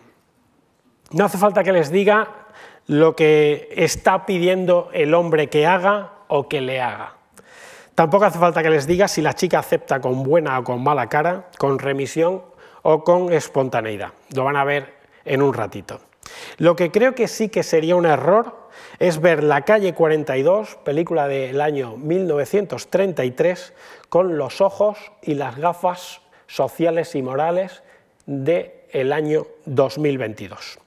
No 1.12 1.24
hace 1.24 1.38
falta 1.38 1.62
que 1.62 1.72
les 1.72 1.90
diga 1.90 2.43
lo 2.86 3.16
que 3.16 3.68
está 3.76 4.26
pidiendo 4.26 4.90
el 4.92 5.14
hombre 5.14 5.48
que 5.48 5.66
haga 5.66 6.12
o 6.28 6.48
que 6.48 6.60
le 6.60 6.80
haga. 6.80 7.14
Tampoco 7.94 8.24
hace 8.24 8.38
falta 8.38 8.62
que 8.62 8.70
les 8.70 8.86
diga 8.86 9.06
si 9.08 9.22
la 9.22 9.34
chica 9.34 9.60
acepta 9.60 10.00
con 10.00 10.22
buena 10.24 10.58
o 10.58 10.64
con 10.64 10.82
mala 10.82 11.08
cara, 11.08 11.48
con 11.58 11.78
remisión 11.78 12.42
o 12.82 13.04
con 13.04 13.32
espontaneidad. 13.32 14.08
Lo 14.34 14.44
van 14.44 14.56
a 14.56 14.64
ver 14.64 14.94
en 15.24 15.42
un 15.42 15.54
ratito. 15.54 16.00
Lo 16.58 16.74
que 16.74 16.90
creo 16.90 17.14
que 17.14 17.28
sí 17.28 17.48
que 17.48 17.62
sería 17.62 17.96
un 17.96 18.06
error 18.06 18.64
es 18.98 19.20
ver 19.20 19.44
La 19.44 19.62
calle 19.62 19.94
42, 19.94 20.76
película 20.84 21.28
del 21.28 21.60
año 21.60 21.96
1933, 21.96 23.72
con 24.08 24.36
los 24.36 24.60
ojos 24.60 24.98
y 25.22 25.34
las 25.34 25.56
gafas 25.56 26.20
sociales 26.46 27.14
y 27.14 27.22
morales 27.22 27.82
del 28.26 29.12
año 29.12 29.46
2022. 29.66 30.78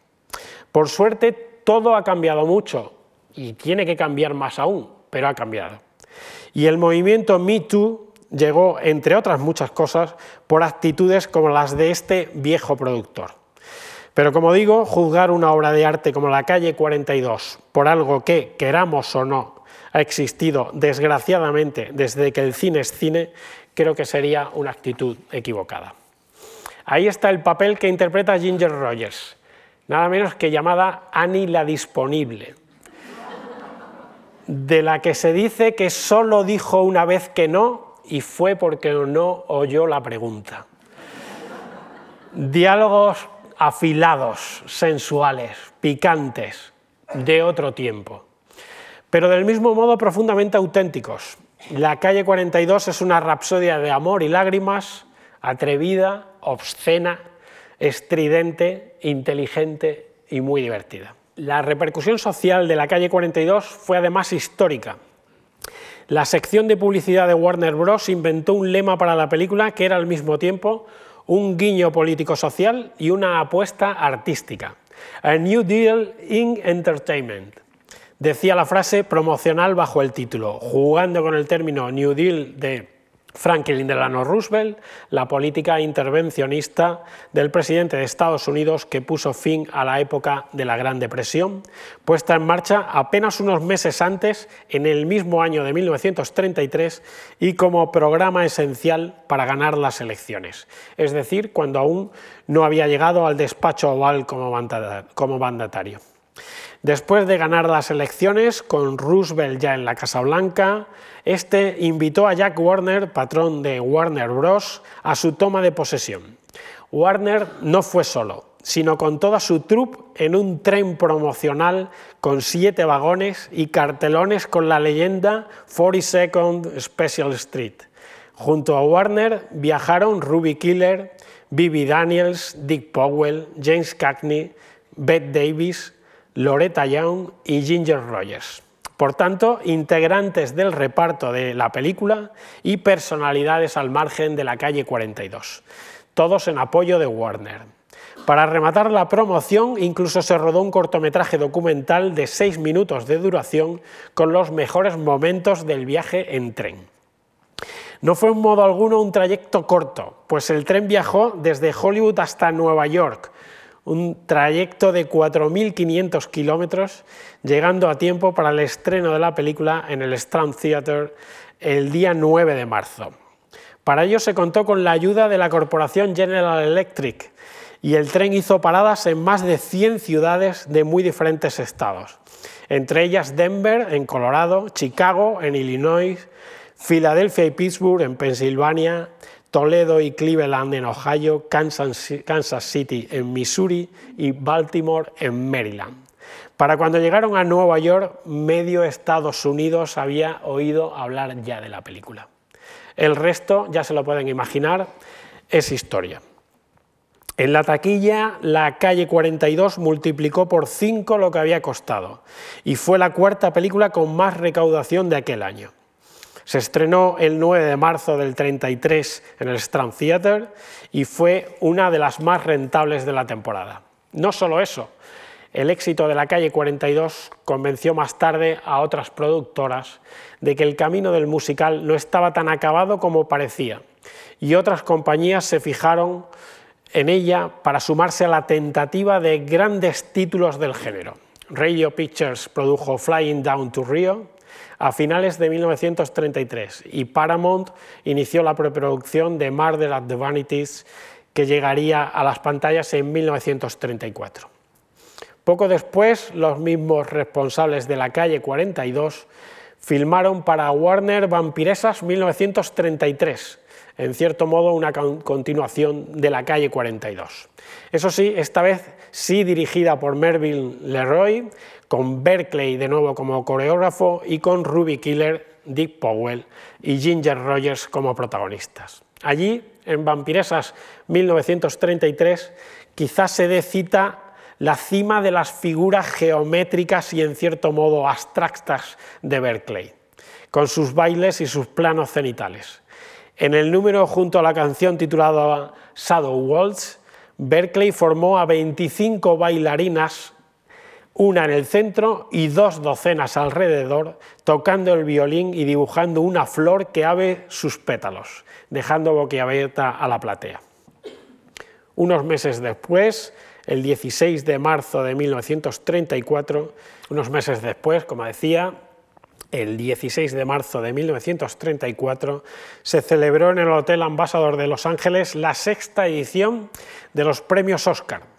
Por 0.72 0.90
suerte, 0.90 1.47
todo 1.68 1.98
ha 1.98 2.04
cambiado 2.06 2.46
mucho 2.46 2.94
y 3.36 3.52
tiene 3.52 3.86
que 3.86 3.98
cambiar 3.98 4.34
más 4.34 4.58
aún, 4.58 4.90
pero 5.10 5.28
ha 5.28 5.34
cambiado. 5.34 5.82
Y 6.54 6.66
el 6.68 6.78
movimiento 6.78 7.40
Me 7.40 7.60
Too 7.60 8.14
llegó, 8.32 8.80
entre 8.82 9.18
otras 9.18 9.42
muchas 9.42 9.72
cosas, 9.72 10.16
por 10.48 10.64
actitudes 10.64 11.28
como 11.28 11.50
las 11.50 11.76
de 11.76 11.92
este 11.92 12.30
viejo 12.36 12.78
productor. 12.78 13.32
Pero 14.14 14.32
como 14.32 14.54
digo, 14.54 14.86
juzgar 14.86 15.30
una 15.30 15.52
obra 15.52 15.74
de 15.74 15.86
arte 15.86 16.14
como 16.14 16.30
La 16.30 16.44
calle 16.44 16.74
42 16.74 17.60
por 17.74 17.90
algo 17.90 18.24
que, 18.24 18.56
queramos 18.58 19.14
o 19.18 19.26
no, 19.26 19.66
ha 19.92 20.00
existido 20.00 20.70
desgraciadamente 20.72 21.90
desde 21.92 22.32
que 22.32 22.46
el 22.46 22.54
cine 22.54 22.80
es 22.80 22.94
cine, 22.94 23.34
creo 23.74 23.94
que 23.94 24.06
sería 24.06 24.48
una 24.54 24.72
actitud 24.72 25.18
equivocada. 25.34 25.96
Ahí 26.86 27.10
está 27.10 27.30
el 27.30 27.44
papel 27.44 27.78
que 27.78 27.90
interpreta 27.90 28.40
Ginger 28.40 28.72
Rogers, 28.72 29.37
nada 29.88 30.10
menos 30.10 30.36
que 30.36 30.52
llamada 30.52 31.10
Annie 31.12 31.48
la 31.48 31.66
Disponible, 31.66 32.56
de 34.48 34.82
la 34.82 35.02
que 35.02 35.14
se 35.14 35.34
dice 35.34 35.76
que 35.76 35.90
solo 35.90 36.44
dijo 36.44 36.82
una 36.82 37.06
vez 37.06 37.30
que 37.30 37.48
no 37.48 37.96
y 38.06 38.22
fue 38.22 38.56
porque 38.56 38.94
no 38.94 39.44
oyó 39.48 39.88
la 39.88 40.02
pregunta. 40.02 40.66
Diálogos 42.34 43.28
afilados, 43.58 44.64
sensuales, 44.68 45.58
picantes, 45.82 46.74
de 47.14 47.42
otro 47.42 47.74
tiempo, 47.74 48.26
pero 49.10 49.30
del 49.30 49.46
mismo 49.46 49.74
modo 49.74 49.98
profundamente 49.98 50.58
auténticos. 50.58 51.38
La 51.72 52.00
calle 52.00 52.24
42 52.24 52.88
es 52.90 53.02
una 53.02 53.20
rapsodia 53.20 53.80
de 53.80 53.92
amor 53.92 54.24
y 54.24 54.28
lágrimas, 54.28 55.06
atrevida, 55.42 56.28
obscena, 56.42 57.20
estridente, 57.80 58.96
inteligente 59.02 60.08
y 60.30 60.42
muy 60.42 60.62
divertida. 60.62 61.16
La 61.36 61.62
repercusión 61.62 62.18
social 62.18 62.68
de 62.68 62.76
la 62.76 62.88
calle 62.88 63.10
42 63.10 63.66
fue 63.66 63.98
además 63.98 64.34
histórica. 64.34 64.98
La 66.08 66.26
sección 66.26 66.68
de 66.68 66.78
publicidad 66.78 67.28
de 67.28 67.34
Warner 67.34 67.76
Bros. 67.76 68.10
inventó 68.10 68.54
un 68.54 68.72
lema 68.72 68.98
para 68.98 69.16
la 69.16 69.30
película 69.30 69.72
que 69.72 69.86
era 69.86 69.98
al 69.98 70.08
mismo 70.08 70.40
tiempo 70.40 70.88
un 71.26 71.58
guiño 71.58 71.92
político-social 71.92 72.94
y 72.98 73.10
una 73.10 73.42
apuesta 73.42 73.92
artística. 73.92 74.76
A 75.22 75.36
New 75.36 75.64
Deal 75.64 76.14
in 76.30 76.60
Entertainment. 76.64 77.56
Decía 78.20 78.56
la 78.56 78.66
frase 78.66 79.04
promocional 79.04 79.76
bajo 79.76 80.02
el 80.02 80.14
título, 80.14 80.54
jugando 80.54 81.22
con 81.22 81.36
el 81.36 81.48
término 81.48 81.92
New 81.92 82.14
Deal 82.14 82.58
de 82.58 82.97
Franklin 83.38 83.86
Delano 83.86 84.24
Roosevelt, 84.24 84.80
la 85.12 85.28
política 85.28 85.80
intervencionista 85.80 87.04
del 87.32 87.52
presidente 87.52 87.96
de 87.96 88.04
Estados 88.04 88.48
Unidos 88.48 88.86
que 88.86 89.02
puso 89.02 89.34
fin 89.34 89.68
a 89.72 89.86
la 89.86 90.00
época 90.00 90.48
de 90.54 90.66
la 90.66 90.76
Gran 90.76 91.00
Depresión, 91.00 91.62
puesta 92.04 92.36
en 92.36 92.46
marcha 92.46 92.88
apenas 92.92 93.40
unos 93.40 93.62
meses 93.62 94.02
antes, 94.02 94.50
en 94.70 94.88
el 94.88 95.06
mismo 95.06 95.44
año 95.44 95.64
de 95.64 95.74
1933, 95.74 97.04
y 97.40 97.54
como 97.54 97.92
programa 97.92 98.44
esencial 98.44 99.14
para 99.28 99.46
ganar 99.46 99.78
las 99.78 100.02
elecciones, 100.02 100.68
es 100.98 101.12
decir, 101.12 101.54
cuando 101.54 101.80
aún 101.80 102.12
no 102.48 102.64
había 102.64 102.88
llegado 102.88 103.28
al 103.28 103.38
despacho 103.38 103.92
oval 103.92 104.26
como 104.26 104.50
mandatario. 105.40 106.00
Después 106.88 107.28
de 107.28 107.38
ganar 107.38 107.70
las 107.70 107.92
elecciones, 107.92 108.64
con 108.64 108.98
Roosevelt 108.98 109.60
ya 109.60 109.74
en 109.74 109.84
la 109.84 109.94
Casa 109.96 110.22
Blanca, 110.22 110.88
este 111.26 111.76
invitó 111.80 112.30
a 112.30 112.34
Jack 112.34 112.58
Warner, 112.58 113.12
patrón 113.12 113.62
de 113.62 113.82
Warner 113.82 114.30
Bros., 114.30 114.82
a 115.04 115.18
su 115.18 115.34
toma 115.34 115.62
de 115.62 115.74
posesión. 115.74 116.38
Warner 116.90 117.46
no 117.60 117.84
fue 117.84 118.06
solo, 118.06 118.46
sino 118.64 118.98
con 118.98 119.20
toda 119.20 119.42
su 119.42 119.60
troupe 119.60 119.98
en 120.16 120.34
un 120.34 120.64
tren 120.64 120.96
promocional 120.96 121.90
con 122.22 122.42
siete 122.42 122.86
vagones 122.86 123.50
y 123.52 123.68
cartelones 123.68 124.48
con 124.48 124.70
la 124.70 124.80
leyenda 124.80 125.50
42nd 125.70 126.80
Special 126.80 127.34
Street. 127.34 127.82
Junto 128.36 128.78
a 128.78 128.86
Warner 128.86 129.46
viajaron 129.52 130.22
Ruby 130.22 130.56
Killer, 130.56 131.18
Bibi 131.50 131.84
Daniels, 131.84 132.56
Dick 132.62 132.94
Powell, 132.94 133.50
James 133.62 133.94
Cagney, 133.94 134.54
Bette 134.96 135.34
Davis, 135.34 135.94
Loretta 136.38 136.86
Young 136.86 137.32
y 137.46 137.64
Ginger 137.64 138.00
Rogers. 138.00 138.62
Por 138.96 139.16
tanto, 139.16 139.60
integrantes 139.64 140.56
del 140.56 140.72
reparto 140.72 141.32
de 141.32 141.56
la 141.56 141.72
película 141.72 142.32
y 142.62 142.78
personalidades 142.78 143.76
al 143.76 143.90
margen 143.90 144.36
de 144.36 144.44
la 144.44 144.56
calle 144.56 144.86
42, 144.86 145.64
todos 146.14 146.48
en 146.48 146.60
apoyo 146.60 147.00
de 147.00 147.08
Warner. 147.08 147.62
Para 148.28 148.46
rematar 148.46 148.92
la 148.92 149.10
promoción, 149.10 149.82
incluso 149.82 150.22
se 150.22 150.38
rodó 150.38 150.62
un 150.62 150.70
cortometraje 150.70 151.40
documental 151.40 152.14
de 152.14 152.28
seis 152.28 152.60
minutos 152.60 153.08
de 153.08 153.18
duración 153.18 153.82
con 154.14 154.32
los 154.32 154.52
mejores 154.52 154.96
momentos 154.96 155.66
del 155.66 155.88
viaje 155.88 156.36
en 156.36 156.54
tren. 156.54 156.88
No 158.02 158.14
fue 158.14 158.30
en 158.30 158.38
modo 158.38 158.64
alguno 158.64 159.02
un 159.02 159.12
trayecto 159.12 159.66
corto, 159.66 160.18
pues 160.28 160.52
el 160.52 160.66
tren 160.66 160.88
viajó 160.88 161.34
desde 161.36 161.74
Hollywood 161.74 162.20
hasta 162.20 162.52
Nueva 162.52 162.86
York, 162.86 163.32
un 163.88 164.18
trayecto 164.26 164.92
de 164.92 165.10
4.500 165.10 166.30
kilómetros, 166.30 167.06
llegando 167.42 167.90
a 167.90 167.98
tiempo 167.98 168.34
para 168.34 168.50
el 168.50 168.60
estreno 168.60 169.14
de 169.14 169.20
la 169.20 169.34
película 169.34 169.86
en 169.88 170.02
el 170.02 170.12
Strand 170.14 170.58
Theatre 170.58 171.14
el 171.62 171.90
día 171.90 172.14
9 172.14 172.54
de 172.54 172.66
marzo. 172.66 173.12
Para 173.86 174.04
ello 174.04 174.20
se 174.20 174.34
contó 174.34 174.66
con 174.66 174.84
la 174.84 174.92
ayuda 174.92 175.30
de 175.30 175.38
la 175.38 175.50
corporación 175.50 176.18
General 176.18 176.62
Electric 176.62 177.32
y 177.82 177.96
el 177.96 178.12
tren 178.12 178.34
hizo 178.34 178.60
paradas 178.60 179.06
en 179.06 179.24
más 179.24 179.42
de 179.42 179.58
100 179.58 180.02
ciudades 180.02 180.66
de 180.68 180.84
muy 180.84 181.02
diferentes 181.02 181.58
estados, 181.58 182.20
entre 182.68 183.04
ellas 183.04 183.38
Denver, 183.38 183.94
en 183.94 184.06
Colorado, 184.06 184.68
Chicago, 184.68 185.42
en 185.42 185.56
Illinois, 185.56 186.28
Filadelfia 186.76 187.46
y 187.46 187.52
Pittsburgh, 187.52 188.02
en 188.02 188.18
Pensilvania, 188.18 189.08
Toledo 189.52 190.02
y 190.02 190.12
Cleveland 190.12 190.74
en 190.74 190.86
Ohio, 190.86 191.48
Kansas 191.50 192.64
City 192.64 193.08
en 193.12 193.34
Missouri 193.34 193.90
y 194.18 194.32
Baltimore 194.32 195.12
en 195.20 195.50
Maryland. 195.50 196.08
Para 196.58 196.76
cuando 196.76 197.00
llegaron 197.00 197.38
a 197.38 197.44
Nueva 197.44 197.78
York, 197.80 198.26
medio 198.26 198.84
Estados 198.84 199.46
Unidos 199.46 199.98
había 199.98 200.42
oído 200.44 200.96
hablar 200.96 201.44
ya 201.44 201.62
de 201.62 201.70
la 201.70 201.82
película. 201.82 202.28
El 202.96 203.16
resto, 203.16 203.68
ya 203.70 203.84
se 203.84 203.94
lo 203.94 204.04
pueden 204.04 204.28
imaginar, 204.28 204.88
es 205.50 205.72
historia. 205.72 206.22
En 207.38 207.54
la 207.54 207.64
taquilla, 207.64 208.40
la 208.42 208.80
calle 208.80 209.06
42 209.06 209.78
multiplicó 209.78 210.50
por 210.50 210.66
5 210.66 211.20
lo 211.20 211.30
que 211.30 211.38
había 211.38 211.62
costado 211.62 212.24
y 212.64 212.76
fue 212.76 212.98
la 212.98 213.14
cuarta 213.14 213.54
película 213.54 213.92
con 213.92 214.16
más 214.16 214.36
recaudación 214.38 215.10
de 215.10 215.18
aquel 215.18 215.44
año. 215.44 215.77
Se 216.48 216.60
estrenó 216.60 217.18
el 217.20 217.40
9 217.40 217.66
de 217.66 217.76
marzo 217.76 218.18
del 218.18 218.34
33 218.34 219.22
en 219.42 219.50
el 219.50 219.58
Strand 219.58 219.94
Theatre 219.94 220.46
y 220.94 221.04
fue 221.04 221.58
una 221.60 221.92
de 221.92 222.00
las 222.00 222.22
más 222.22 222.46
rentables 222.46 223.06
de 223.06 223.12
la 223.12 223.28
temporada. 223.28 223.82
No 224.14 224.32
solo 224.32 224.62
eso, 224.62 224.90
el 225.52 225.70
éxito 225.70 226.08
de 226.08 226.16
la 226.16 226.26
calle 226.28 226.50
42 226.50 227.32
convenció 227.44 227.94
más 227.94 228.18
tarde 228.18 228.62
a 228.64 228.80
otras 228.80 229.10
productoras 229.10 230.00
de 230.40 230.56
que 230.56 230.64
el 230.64 230.78
camino 230.78 231.12
del 231.12 231.28
musical 231.28 231.86
no 231.86 231.96
estaba 231.96 232.32
tan 232.32 232.48
acabado 232.48 232.98
como 232.98 233.28
parecía 233.28 233.82
y 234.40 234.56
otras 234.56 234.84
compañías 234.84 235.44
se 235.44 235.60
fijaron 235.60 236.28
en 236.94 237.10
ella 237.10 237.50
para 237.62 237.82
sumarse 237.82 238.24
a 238.24 238.30
la 238.30 238.48
tentativa 238.48 239.20
de 239.20 239.40
grandes 239.40 240.14
títulos 240.14 240.60
del 240.60 240.74
género. 240.74 241.16
Radio 241.50 241.92
Pictures 241.92 242.48
produjo 242.48 242.98
Flying 242.98 243.44
Down 243.44 243.70
to 243.74 243.84
Rio, 243.84 244.37
a 244.80 244.92
finales 244.92 245.38
de 245.38 245.50
1933 245.50 246.84
y 246.92 247.06
Paramount 247.06 247.70
inició 248.04 248.44
la 248.44 248.56
preproducción 248.56 249.38
de 249.38 249.52
Murder 249.52 249.94
at 249.94 250.04
the 250.08 250.16
Vanities 250.16 250.86
que 251.34 251.46
llegaría 251.46 252.04
a 252.04 252.24
las 252.24 252.40
pantallas 252.40 252.94
en 252.94 253.12
1934. 253.12 254.50
Poco 255.44 255.68
después, 255.68 256.34
los 256.34 256.60
mismos 256.60 257.10
responsables 257.10 257.88
de 257.88 257.96
la 257.96 258.10
calle 258.10 258.42
42 258.42 259.28
filmaron 259.80 260.44
para 260.44 260.70
Warner 260.72 261.28
Vampiresas 261.28 262.04
1933, 262.04 263.60
en 263.98 264.14
cierto 264.14 264.46
modo 264.46 264.74
una 264.74 264.92
continuación 264.92 266.20
de 266.20 266.30
la 266.30 266.44
calle 266.44 266.70
42. 266.70 267.48
Eso 267.92 268.12
sí, 268.12 268.34
esta 268.36 268.62
vez 268.62 268.84
sí 269.12 269.44
dirigida 269.46 270.00
por 270.00 270.16
Mervyn 270.16 270.80
Leroy, 270.92 271.50
con 271.88 272.24
Berkeley 272.24 272.78
de 272.78 272.88
nuevo 272.88 273.16
como 273.16 273.44
coreógrafo 273.46 274.22
y 274.26 274.40
con 274.40 274.64
Ruby 274.64 274.98
Killer, 274.98 275.58
Dick 275.66 276.00
Powell 276.00 276.46
y 276.82 276.98
Ginger 276.98 277.38
Rogers 277.38 277.88
como 277.88 278.16
protagonistas. 278.16 279.04
Allí, 279.24 279.64
en 279.86 280.06
Vampiresas 280.06 280.74
1933, 281.08 282.54
quizás 282.96 283.32
se 283.32 283.48
dé 283.48 283.62
cita 283.62 284.34
la 284.60 284.76
cima 284.76 285.22
de 285.22 285.32
las 285.32 285.52
figuras 285.52 286.08
geométricas 286.08 287.14
y 287.14 287.22
en 287.22 287.36
cierto 287.36 287.72
modo 287.72 288.08
abstractas 288.08 288.98
de 289.22 289.40
Berkeley, 289.40 289.94
con 290.52 290.68
sus 290.68 290.94
bailes 290.94 291.42
y 291.42 291.48
sus 291.48 291.68
planos 291.68 292.12
cenitales. 292.12 292.82
En 293.36 293.54
el 293.54 293.72
número 293.72 294.08
junto 294.08 294.40
a 294.40 294.42
la 294.42 294.54
canción 294.54 294.98
titulada 294.98 295.74
Shadow 295.96 296.40
Waltz, 296.40 297.00
Berkeley 297.38 297.92
formó 297.92 298.40
a 298.40 298.46
25 298.46 299.38
bailarinas 299.38 300.34
una 301.20 301.46
en 301.46 301.52
el 301.52 301.66
centro 301.66 302.30
y 302.32 302.48
dos 302.48 302.84
docenas 302.84 303.38
alrededor, 303.38 304.20
tocando 304.44 304.94
el 304.94 305.04
violín 305.04 305.56
y 305.56 305.66
dibujando 305.66 306.22
una 306.22 306.46
flor 306.46 306.92
que 306.92 307.06
abre 307.06 307.46
sus 307.48 307.80
pétalos, 307.80 308.46
dejando 308.70 309.14
boquiabierta 309.14 309.90
a 309.90 310.08
la 310.08 310.20
platea. 310.20 310.62
Unos 311.96 312.24
meses 312.24 312.62
después, 312.62 313.34
el 313.66 313.82
16 313.82 314.46
de 314.46 314.60
marzo 314.60 315.02
de 315.02 315.16
1934, 315.16 316.74
unos 317.10 317.30
meses 317.32 317.64
después, 317.64 318.06
como 318.06 318.24
decía, 318.24 318.76
el 319.52 319.76
16 319.76 320.34
de 320.34 320.46
marzo 320.46 320.84
de 320.84 320.94
1934, 320.94 322.44
se 322.84 323.02
celebró 323.02 323.50
en 323.50 323.58
el 323.58 323.72
Hotel 323.72 324.04
Ambasador 324.04 324.56
de 324.56 324.68
Los 324.68 324.86
Ángeles 324.86 325.34
la 325.34 325.56
sexta 325.56 326.06
edición 326.06 326.70
de 327.14 327.24
los 327.24 327.42
premios 327.42 327.88
Oscar 327.88 328.37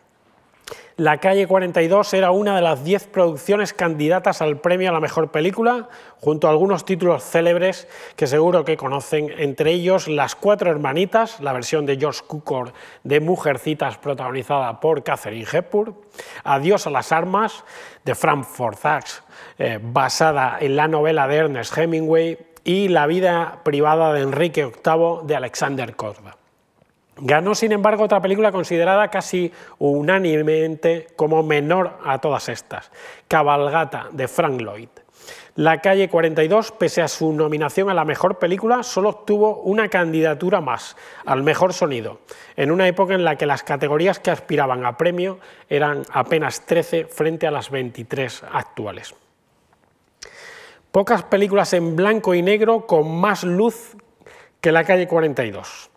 la 0.99 1.19
calle 1.19 1.47
42 1.47 2.13
era 2.15 2.33
una 2.33 2.57
de 2.57 2.61
las 2.61 2.83
10 2.83 3.07
producciones 3.07 3.73
candidatas 3.73 4.43
al 4.43 4.59
premio 4.59 4.91
a 4.91 4.93
la 4.93 4.99
mejor 4.99 5.31
película, 5.31 5.89
junto 6.21 6.49
a 6.49 6.51
algunos 6.51 6.85
títulos 6.85 7.23
célebres 7.23 7.87
que 8.17 8.27
seguro 8.27 8.65
que 8.65 8.77
conocen, 8.77 9.33
entre 9.39 9.71
ellos 9.71 10.09
Las 10.09 10.35
Cuatro 10.35 10.73
Hermanitas, 10.73 11.39
la 11.39 11.53
versión 11.53 11.87
de 11.87 11.99
George 11.99 12.23
Cukor 12.27 12.73
de 13.05 13.21
Mujercitas 13.21 13.97
protagonizada 13.97 14.81
por 14.81 15.05
Catherine 15.05 15.47
Hepburn, 15.51 15.95
Adiós 16.43 16.89
a 16.89 16.91
las 16.91 17.13
armas 17.13 17.63
de 18.05 18.17
Frank 18.17 18.45
Forzax, 18.45 19.23
eh, 19.57 19.79
basada 19.81 20.59
en 20.61 20.75
la 20.75 20.89
novela 20.89 21.29
de 21.29 21.37
Ernest 21.37 21.79
Hemingway, 21.79 22.39
y 22.65 22.89
La 22.89 23.07
vida 23.07 23.61
privada 23.63 24.13
de 24.13 24.23
Enrique 24.23 24.65
VIII 24.65 25.27
de 25.27 25.37
Alexander 25.37 25.95
Korda. 25.95 26.37
Ganó, 27.21 27.55
sin 27.55 27.73
embargo, 27.73 28.05
otra 28.05 28.21
película 28.21 28.53
considerada 28.53 29.09
casi 29.09 29.53
unánimemente 29.79 31.09
como 31.17 31.43
menor 31.43 31.99
a 32.05 32.19
todas 32.19 32.49
estas, 32.49 32.91
Cabalgata, 33.27 34.09
de 34.13 34.29
Frank 34.29 34.61
Lloyd. 34.61 34.89
La 35.57 35.81
calle 35.81 36.09
42, 36.09 36.71
pese 36.71 37.03
a 37.03 37.09
su 37.09 37.33
nominación 37.33 37.91
a 37.91 37.95
la 37.95 38.05
mejor 38.05 38.39
película, 38.39 38.85
solo 38.85 39.09
obtuvo 39.09 39.63
una 39.63 39.89
candidatura 39.89 40.61
más, 40.61 40.97
al 41.27 41.43
mejor 41.43 41.73
sonido, 41.73 42.21
en 42.55 42.71
una 42.71 42.87
época 42.87 43.15
en 43.15 43.25
la 43.25 43.35
que 43.35 43.47
las 43.47 43.65
categorías 43.65 44.21
que 44.21 44.31
aspiraban 44.31 44.87
a 44.87 44.97
premio 44.97 45.41
eran 45.69 46.05
apenas 46.13 46.65
13 46.65 47.07
frente 47.07 47.49
a 47.49 47.51
las 47.51 47.71
23 47.71 48.45
actuales. 48.53 49.17
Pocas 50.93 51.25
películas 51.25 51.73
en 51.73 51.97
blanco 51.97 52.35
y 52.35 52.43
negro 52.43 52.87
con 52.87 53.21
más 53.21 53.43
luz 53.43 53.97
que 54.61 54.71
la 54.71 54.85
calle 54.85 55.09
42. 55.09 55.91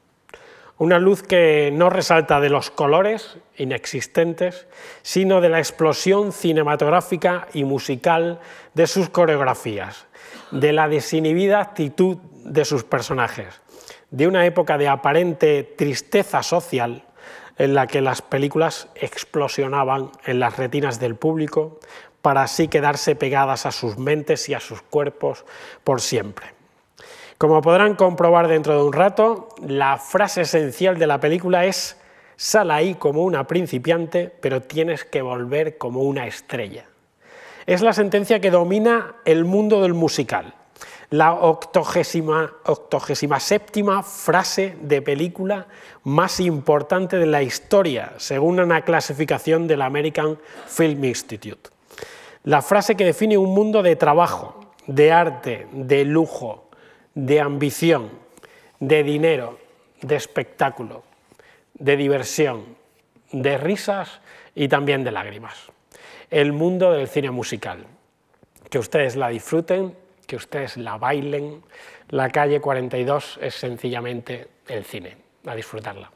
Una 0.82 0.98
luz 0.98 1.22
que 1.22 1.70
no 1.72 1.92
resalta 1.92 2.40
de 2.40 2.50
los 2.50 2.72
colores 2.72 3.38
inexistentes, 3.56 4.66
sino 5.04 5.40
de 5.40 5.50
la 5.50 5.60
explosión 5.60 6.32
cinematográfica 6.32 7.48
y 7.54 7.66
musical 7.66 8.40
de 8.74 8.88
sus 8.88 9.08
coreografías, 9.10 10.08
de 10.50 10.74
la 10.74 10.88
desinhibida 10.88 11.62
actitud 11.62 12.18
de 12.46 12.66
sus 12.66 12.84
personajes, 12.84 13.62
de 14.10 14.26
una 14.26 14.44
época 14.48 14.80
de 14.80 14.88
aparente 14.88 15.62
tristeza 15.62 16.42
social 16.42 17.04
en 17.60 17.76
la 17.76 17.86
que 17.86 18.02
las 18.02 18.24
películas 18.24 18.88
explosionaban 18.96 20.10
en 20.26 20.40
las 20.40 20.58
retinas 20.58 21.00
del 21.00 21.14
público 21.14 21.80
para 22.24 22.42
así 22.42 22.70
quedarse 22.70 23.16
pegadas 23.16 23.68
a 23.68 23.72
sus 23.72 24.00
mentes 24.00 24.50
y 24.50 24.56
a 24.56 24.60
sus 24.60 24.82
cuerpos 24.82 25.46
por 25.84 26.02
siempre. 26.02 26.61
Como 27.42 27.60
podrán 27.64 27.96
comprobar 27.96 28.48
dentro 28.48 28.76
de 28.76 28.84
un 28.84 28.94
rato, 28.94 29.50
la 29.66 29.98
frase 29.98 30.42
esencial 30.42 31.00
de 31.00 31.08
la 31.08 31.20
película 31.20 31.66
es 31.66 31.98
sal 32.36 32.70
ahí 32.70 32.94
como 32.94 33.24
una 33.24 33.48
principiante, 33.48 34.32
pero 34.40 34.62
tienes 34.62 35.06
que 35.06 35.24
volver 35.24 35.80
como 35.80 36.02
una 36.02 36.28
estrella. 36.28 36.86
Es 37.66 37.82
la 37.82 37.94
sentencia 37.94 38.40
que 38.40 38.52
domina 38.52 39.16
el 39.26 39.44
mundo 39.44 39.82
del 39.82 39.96
musical, 39.96 40.54
la 41.10 41.34
octogésima, 41.34 42.54
octogésima 42.64 43.40
séptima 43.40 44.04
frase 44.04 44.78
de 44.80 45.02
película 45.02 45.66
más 46.04 46.40
importante 46.40 47.18
de 47.18 47.26
la 47.26 47.42
historia, 47.42 48.14
según 48.18 48.60
una 48.60 48.82
clasificación 48.82 49.66
del 49.66 49.82
American 49.82 50.38
Film 50.68 51.04
Institute. 51.06 51.72
La 52.44 52.62
frase 52.62 52.94
que 52.94 53.06
define 53.06 53.36
un 53.36 53.52
mundo 53.52 53.82
de 53.82 53.96
trabajo, 53.96 54.60
de 54.86 55.12
arte, 55.12 55.66
de 55.72 56.06
lujo, 56.06 56.68
de 57.14 57.40
ambición, 57.40 58.10
de 58.80 59.04
dinero, 59.04 59.60
de 60.02 60.16
espectáculo, 60.16 61.04
de 61.74 61.98
diversión, 61.98 62.76
de 63.32 63.58
risas 63.58 64.22
y 64.56 64.68
también 64.68 65.04
de 65.04 65.12
lágrimas. 65.12 65.72
El 66.30 66.54
mundo 66.54 66.92
del 66.92 67.08
cine 67.08 67.32
musical. 67.32 67.86
Que 68.70 68.80
ustedes 68.80 69.16
la 69.16 69.30
disfruten, 69.30 69.96
que 70.26 70.38
ustedes 70.38 70.78
la 70.78 70.98
bailen. 70.98 71.62
La 72.10 72.30
calle 72.30 72.62
42 72.62 73.40
es 73.42 73.56
sencillamente 73.56 74.48
el 74.68 74.86
cine. 74.86 75.18
A 75.46 75.56
disfrutarla. 75.56 76.10